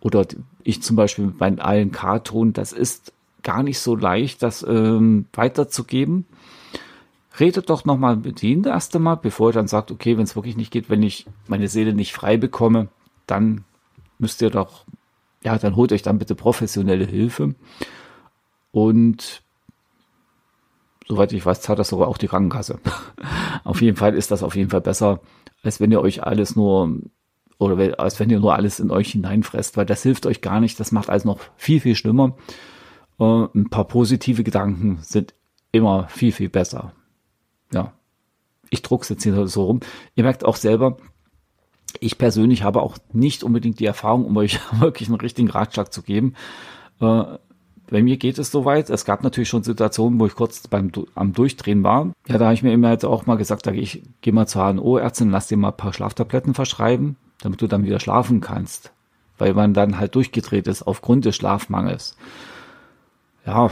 oder 0.00 0.24
ich 0.64 0.82
zum 0.82 0.96
Beispiel 0.96 1.26
mit 1.26 1.40
meinem 1.40 1.58
ALK-Ton, 1.58 2.54
das 2.54 2.72
ist 2.72 3.12
gar 3.42 3.62
nicht 3.62 3.78
so 3.78 3.96
leicht, 3.96 4.42
das 4.42 4.62
ähm, 4.62 5.26
weiterzugeben. 5.32 6.26
Redet 7.40 7.70
doch 7.70 7.84
nochmal 7.84 8.16
mit 8.16 8.42
ihnen 8.42 8.64
erst 8.64 8.94
einmal, 8.94 9.16
bevor 9.16 9.50
ihr 9.50 9.54
dann 9.54 9.68
sagt, 9.68 9.90
okay, 9.90 10.16
wenn 10.16 10.24
es 10.24 10.36
wirklich 10.36 10.56
nicht 10.56 10.70
geht, 10.70 10.90
wenn 10.90 11.02
ich 11.02 11.26
meine 11.46 11.68
Seele 11.68 11.94
nicht 11.94 12.12
frei 12.12 12.36
bekomme, 12.36 12.88
dann 13.26 13.64
müsst 14.18 14.42
ihr 14.42 14.50
doch 14.50 14.84
ja, 15.44 15.58
dann 15.58 15.76
holt 15.76 15.92
euch 15.92 16.02
dann 16.02 16.18
bitte 16.18 16.34
professionelle 16.34 17.04
Hilfe. 17.04 17.54
Und 18.70 19.42
soweit 21.06 21.32
ich 21.32 21.44
weiß, 21.44 21.60
zahlt 21.60 21.78
das 21.78 21.88
sogar 21.88 22.08
auch 22.08 22.18
die 22.18 22.28
Krankenkasse. 22.28 22.78
auf 23.64 23.82
jeden 23.82 23.96
Fall 23.96 24.14
ist 24.14 24.30
das 24.30 24.42
auf 24.42 24.56
jeden 24.56 24.70
Fall 24.70 24.80
besser, 24.80 25.20
als 25.62 25.80
wenn 25.80 25.92
ihr 25.92 26.00
euch 26.00 26.22
alles 26.22 26.56
nur 26.56 26.96
oder 27.58 28.00
als 28.00 28.18
wenn 28.18 28.30
ihr 28.30 28.40
nur 28.40 28.54
alles 28.54 28.80
in 28.80 28.90
euch 28.90 29.12
hineinfresst, 29.12 29.76
weil 29.76 29.86
das 29.86 30.02
hilft 30.02 30.26
euch 30.26 30.40
gar 30.40 30.60
nicht. 30.60 30.80
Das 30.80 30.90
macht 30.90 31.10
alles 31.10 31.24
noch 31.24 31.38
viel, 31.56 31.80
viel 31.80 31.94
schlimmer. 31.94 32.36
Äh, 33.22 33.48
ein 33.54 33.70
paar 33.70 33.84
positive 33.84 34.42
Gedanken 34.42 34.98
sind 35.02 35.34
immer 35.70 36.08
viel, 36.08 36.32
viel 36.32 36.48
besser. 36.48 36.92
Ja. 37.72 37.92
Ich 38.68 38.82
druck's 38.82 39.10
jetzt 39.10 39.22
hier 39.22 39.46
so 39.46 39.64
rum. 39.64 39.80
Ihr 40.14 40.24
merkt 40.24 40.44
auch 40.44 40.56
selber, 40.56 40.96
ich 42.00 42.18
persönlich 42.18 42.64
habe 42.64 42.82
auch 42.82 42.96
nicht 43.12 43.44
unbedingt 43.44 43.78
die 43.78 43.86
Erfahrung, 43.86 44.24
um 44.24 44.36
euch 44.36 44.58
wirklich 44.80 45.08
einen 45.08 45.20
richtigen 45.20 45.50
Ratschlag 45.50 45.92
zu 45.92 46.02
geben. 46.02 46.34
Äh, 47.00 47.24
bei 47.90 48.02
mir 48.02 48.16
geht 48.16 48.38
es 48.38 48.50
soweit. 48.50 48.90
Es 48.90 49.04
gab 49.04 49.22
natürlich 49.22 49.50
schon 49.50 49.62
Situationen, 49.62 50.18
wo 50.18 50.26
ich 50.26 50.34
kurz 50.34 50.66
beim 50.66 50.90
am 51.14 51.32
Durchdrehen 51.32 51.84
war. 51.84 52.12
Ja, 52.26 52.38
da 52.38 52.46
habe 52.46 52.54
ich 52.54 52.62
mir 52.62 52.72
immer 52.72 52.90
jetzt 52.90 53.04
auch 53.04 53.26
mal 53.26 53.36
gesagt, 53.36 53.66
ich 53.66 54.02
gehe 54.22 54.32
mal 54.32 54.46
zur 54.46 54.62
HNO-Ärztin, 54.72 55.30
lass 55.30 55.48
dir 55.48 55.58
mal 55.58 55.68
ein 55.68 55.76
paar 55.76 55.92
Schlaftabletten 55.92 56.54
verschreiben, 56.54 57.16
damit 57.40 57.60
du 57.60 57.66
dann 57.66 57.84
wieder 57.84 58.00
schlafen 58.00 58.40
kannst. 58.40 58.92
Weil 59.36 59.52
man 59.52 59.74
dann 59.74 59.98
halt 59.98 60.14
durchgedreht 60.14 60.66
ist 60.66 60.82
aufgrund 60.82 61.26
des 61.26 61.36
Schlafmangels. 61.36 62.16
Ja, 63.46 63.70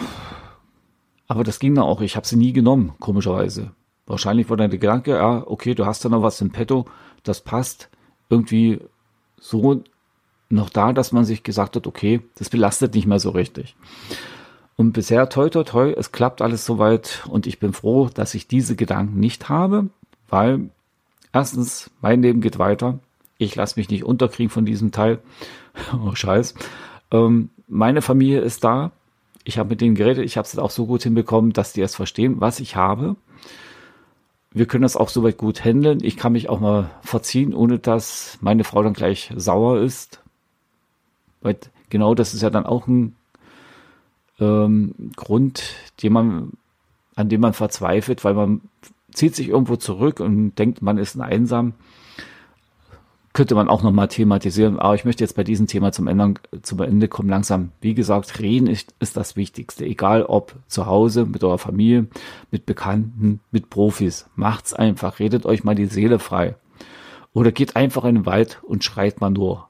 aber 1.29 1.45
das 1.45 1.59
ging 1.59 1.75
dann 1.75 1.85
auch. 1.85 2.01
Ich 2.01 2.17
habe 2.17 2.27
sie 2.27 2.37
nie 2.37 2.53
genommen, 2.53 2.95
komischerweise. 2.99 3.71
Wahrscheinlich 4.07 4.51
war 4.51 4.57
dann 4.57 4.71
der 4.71 4.81
Gedanke, 4.81 5.13
ja, 5.13 5.45
okay, 5.47 5.75
du 5.75 5.87
hast 5.87 6.05
da 6.05 6.09
noch 6.09 6.23
was 6.23 6.41
im 6.41 6.51
Petto, 6.51 6.87
das 7.23 7.41
passt 7.41 7.89
irgendwie 8.29 8.81
so 9.39 9.85
noch 10.49 10.71
da, 10.71 10.93
dass 10.93 11.13
man 11.13 11.25
sich 11.25 11.45
gesagt 11.45 11.77
hat, 11.77 11.87
okay, 11.87 12.21
das 12.37 12.51
belastet 12.51 12.95
nicht 12.95 13.07
mehr 13.07 13.21
so 13.21 13.31
richtig. 13.31 13.77
Und 14.77 14.93
bisher, 14.93 15.29
toi, 15.29 15.49
toi, 15.49 15.63
toi, 15.63 15.93
es 15.97 16.11
klappt 16.11 16.43
alles 16.43 16.65
soweit 16.65 17.23
und 17.29 17.47
ich 17.47 17.59
bin 17.59 17.73
froh, 17.73 18.09
dass 18.13 18.35
ich 18.35 18.49
diese 18.49 18.77
Gedanken 18.77 19.21
nicht 19.21 19.49
habe, 19.49 19.91
weil 20.29 20.71
erstens, 21.33 21.91
mein 22.01 22.23
Leben 22.23 22.41
geht 22.41 22.59
weiter. 22.59 22.99
Ich 23.39 23.55
lasse 23.55 23.79
mich 23.79 23.91
nicht 23.91 24.05
unterkriegen 24.05 24.51
von 24.51 24.65
diesem 24.65 24.91
Teil. 24.91 25.21
oh, 26.05 26.15
Scheiß. 26.15 26.55
Ähm, 27.11 27.51
meine 27.69 28.03
Familie 28.03 28.41
ist 28.41 28.65
da. 28.65 28.91
Ich 29.51 29.59
habe 29.59 29.69
mit 29.69 29.81
denen 29.81 29.95
geredet. 29.95 30.25
Ich 30.25 30.37
habe 30.37 30.47
es 30.47 30.59
auch 30.59 30.71
so 30.71 30.87
gut 30.87 31.03
hinbekommen, 31.03 31.53
dass 31.53 31.73
die 31.73 31.83
es 31.83 31.95
verstehen, 31.95 32.41
was 32.41 32.61
ich 32.61 32.77
habe 32.77 33.17
wir 34.53 34.67
können 34.67 34.83
das 34.83 34.97
auch 34.97 35.09
soweit 35.09 35.39
gut 35.39 35.65
handeln. 35.65 36.01
Ich 36.03 36.17
kann 36.17 36.33
mich 36.33 36.49
auch 36.49 36.61
mal 36.61 36.91
verziehen, 37.03 37.55
ohne 37.55 37.79
dass 37.79 38.39
meine 38.41 38.65
Frau 38.65 38.83
dann 38.83 38.95
gleich 38.95 39.33
sauer 39.37 39.79
ist. 39.81 40.21
Weil 41.41 41.57
genau 41.89 42.15
das 42.15 42.35
ist 42.35 42.43
ja 42.43 42.51
dann 42.51 42.67
auch 42.67 42.87
ein 42.89 43.15
ähm, 44.41 44.95
Grund, 45.17 45.75
den 46.03 46.13
man, 46.13 46.53
an 47.15 47.29
dem 47.29 47.41
man 47.41 47.53
verzweifelt, 47.53 48.25
weil 48.25 48.35
man 48.35 48.61
zieht 49.13 49.37
sich 49.37 49.49
irgendwo 49.49 49.77
zurück 49.77 50.21
und 50.21 50.57
denkt, 50.57 50.83
man 50.83 50.99
ist 50.99 51.19
einsam. 51.21 51.75
Könnte 53.33 53.55
man 53.55 53.69
auch 53.69 53.83
nochmal 53.83 54.09
thematisieren. 54.09 54.79
Aber 54.79 54.95
ich 54.95 55.05
möchte 55.05 55.23
jetzt 55.23 55.37
bei 55.37 55.45
diesem 55.45 55.67
Thema 55.67 55.93
zum 55.93 56.09
Ende, 56.09 56.35
zum 56.63 56.81
Ende 56.81 57.09
kommen 57.09 57.29
langsam. 57.29 57.71
Wie 57.81 57.95
gesagt, 57.95 58.41
reden 58.41 58.67
ist, 58.67 58.95
ist 58.99 59.17
das 59.17 59.37
Wichtigste. 59.37 59.85
Egal 59.85 60.25
ob 60.25 60.57
zu 60.67 60.87
Hause, 60.87 61.27
mit 61.27 61.45
eurer 61.45 61.59
Familie, 61.59 62.07
mit 62.51 62.67
Bekannten, 62.67 63.41
mit 63.51 63.71
Profis. 63.71 64.29
Macht's 64.35 64.75
einfach. 64.75 65.21
Redet 65.21 65.47
euch 65.47 65.63
mal 65.65 65.75
die 65.75 65.87
Seele 65.87 66.19
frei. 66.19 66.57
Oder 67.33 67.53
geht 67.53 67.77
einfach 67.77 68.05
in 68.05 68.17
den 68.17 68.27
Wald 68.27 68.61
und 68.63 68.83
schreit 68.83 69.21
mal 69.21 69.31
nur. 69.31 69.69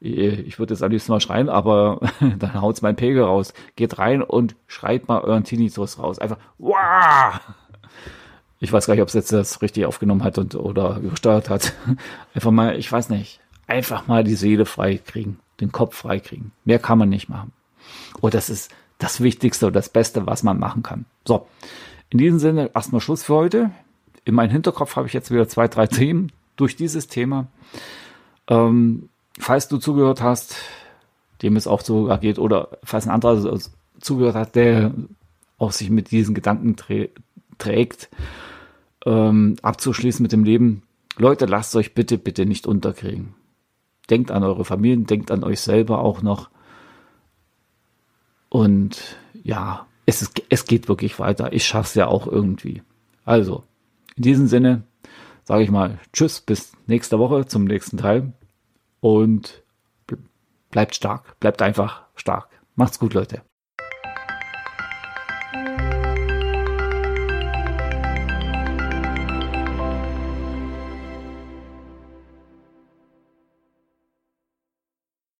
Ich 0.00 0.58
würde 0.58 0.74
jetzt 0.74 0.82
am 0.82 0.90
liebsten 0.90 1.12
mal 1.12 1.20
schreien, 1.20 1.48
aber 1.48 2.00
dann 2.38 2.60
haut's 2.60 2.82
mein 2.82 2.96
Pegel 2.96 3.22
raus. 3.22 3.52
Geht 3.76 3.98
rein 3.98 4.22
und 4.22 4.56
schreit 4.66 5.08
mal 5.08 5.20
euren 5.20 5.44
Tinnitus 5.44 5.98
raus. 5.98 6.18
Einfach, 6.18 6.38
wow! 6.58 7.40
Ich 8.64 8.72
weiß 8.72 8.86
gar 8.86 8.94
nicht, 8.94 9.02
ob 9.02 9.08
es 9.08 9.14
jetzt 9.14 9.30
das 9.30 9.60
richtig 9.60 9.84
aufgenommen 9.84 10.24
hat 10.24 10.38
und 10.38 10.54
oder 10.54 10.98
gesteuert 11.00 11.50
hat. 11.50 11.74
Einfach 12.34 12.50
mal, 12.50 12.78
ich 12.78 12.90
weiß 12.90 13.10
nicht, 13.10 13.40
einfach 13.66 14.06
mal 14.06 14.24
die 14.24 14.36
Seele 14.36 14.64
frei 14.64 14.96
kriegen, 14.96 15.38
den 15.60 15.70
Kopf 15.70 15.96
frei 15.96 16.18
kriegen. 16.18 16.50
Mehr 16.64 16.78
kann 16.78 16.98
man 16.98 17.10
nicht 17.10 17.28
machen. 17.28 17.52
Und 18.22 18.32
das 18.32 18.48
ist 18.48 18.70
das 18.98 19.22
Wichtigste 19.22 19.66
und 19.66 19.76
das 19.76 19.90
Beste, 19.90 20.26
was 20.26 20.42
man 20.42 20.58
machen 20.58 20.82
kann. 20.82 21.04
So, 21.26 21.46
in 22.08 22.18
diesem 22.18 22.38
Sinne 22.38 22.70
erstmal 22.74 23.02
Schluss 23.02 23.22
für 23.22 23.34
heute. 23.34 23.70
In 24.24 24.34
meinem 24.34 24.50
Hinterkopf 24.50 24.96
habe 24.96 25.06
ich 25.06 25.12
jetzt 25.12 25.30
wieder 25.30 25.46
zwei, 25.46 25.68
drei 25.68 25.86
Themen 25.86 26.32
durch 26.56 26.74
dieses 26.74 27.06
Thema. 27.06 27.48
Ähm, 28.48 29.10
falls 29.38 29.68
du 29.68 29.76
zugehört 29.76 30.22
hast, 30.22 30.56
dem 31.42 31.56
es 31.56 31.66
auch 31.66 31.82
so 31.82 32.06
geht, 32.18 32.38
oder 32.38 32.78
falls 32.82 33.06
ein 33.06 33.12
anderer 33.12 33.58
zugehört 34.00 34.36
hat, 34.36 34.54
der 34.54 34.94
auch 35.58 35.72
sich 35.72 35.90
mit 35.90 36.10
diesen 36.10 36.34
Gedanken 36.34 36.76
trägt, 37.58 38.08
ähm, 39.04 39.56
abzuschließen 39.62 40.22
mit 40.22 40.32
dem 40.32 40.44
Leben. 40.44 40.82
Leute, 41.16 41.46
lasst 41.46 41.76
euch 41.76 41.94
bitte, 41.94 42.18
bitte 42.18 42.46
nicht 42.46 42.66
unterkriegen. 42.66 43.34
Denkt 44.10 44.30
an 44.30 44.42
eure 44.42 44.64
Familien, 44.64 45.06
denkt 45.06 45.30
an 45.30 45.44
euch 45.44 45.60
selber 45.60 46.00
auch 46.00 46.22
noch. 46.22 46.50
Und 48.48 49.16
ja, 49.42 49.86
es, 50.06 50.22
ist, 50.22 50.42
es 50.48 50.66
geht 50.66 50.88
wirklich 50.88 51.18
weiter. 51.18 51.52
Ich 51.52 51.66
schaff's 51.66 51.94
ja 51.94 52.06
auch 52.06 52.26
irgendwie. 52.26 52.82
Also, 53.24 53.64
in 54.16 54.22
diesem 54.22 54.46
Sinne 54.46 54.82
sage 55.44 55.62
ich 55.62 55.70
mal 55.70 55.98
Tschüss, 56.12 56.40
bis 56.40 56.72
nächste 56.86 57.18
Woche 57.18 57.46
zum 57.46 57.64
nächsten 57.64 57.98
Teil. 57.98 58.32
Und 59.00 59.62
bleibt 60.70 60.94
stark, 60.94 61.38
bleibt 61.38 61.62
einfach 61.62 62.02
stark. 62.16 62.48
Macht's 62.74 62.98
gut, 62.98 63.14
Leute. 63.14 63.42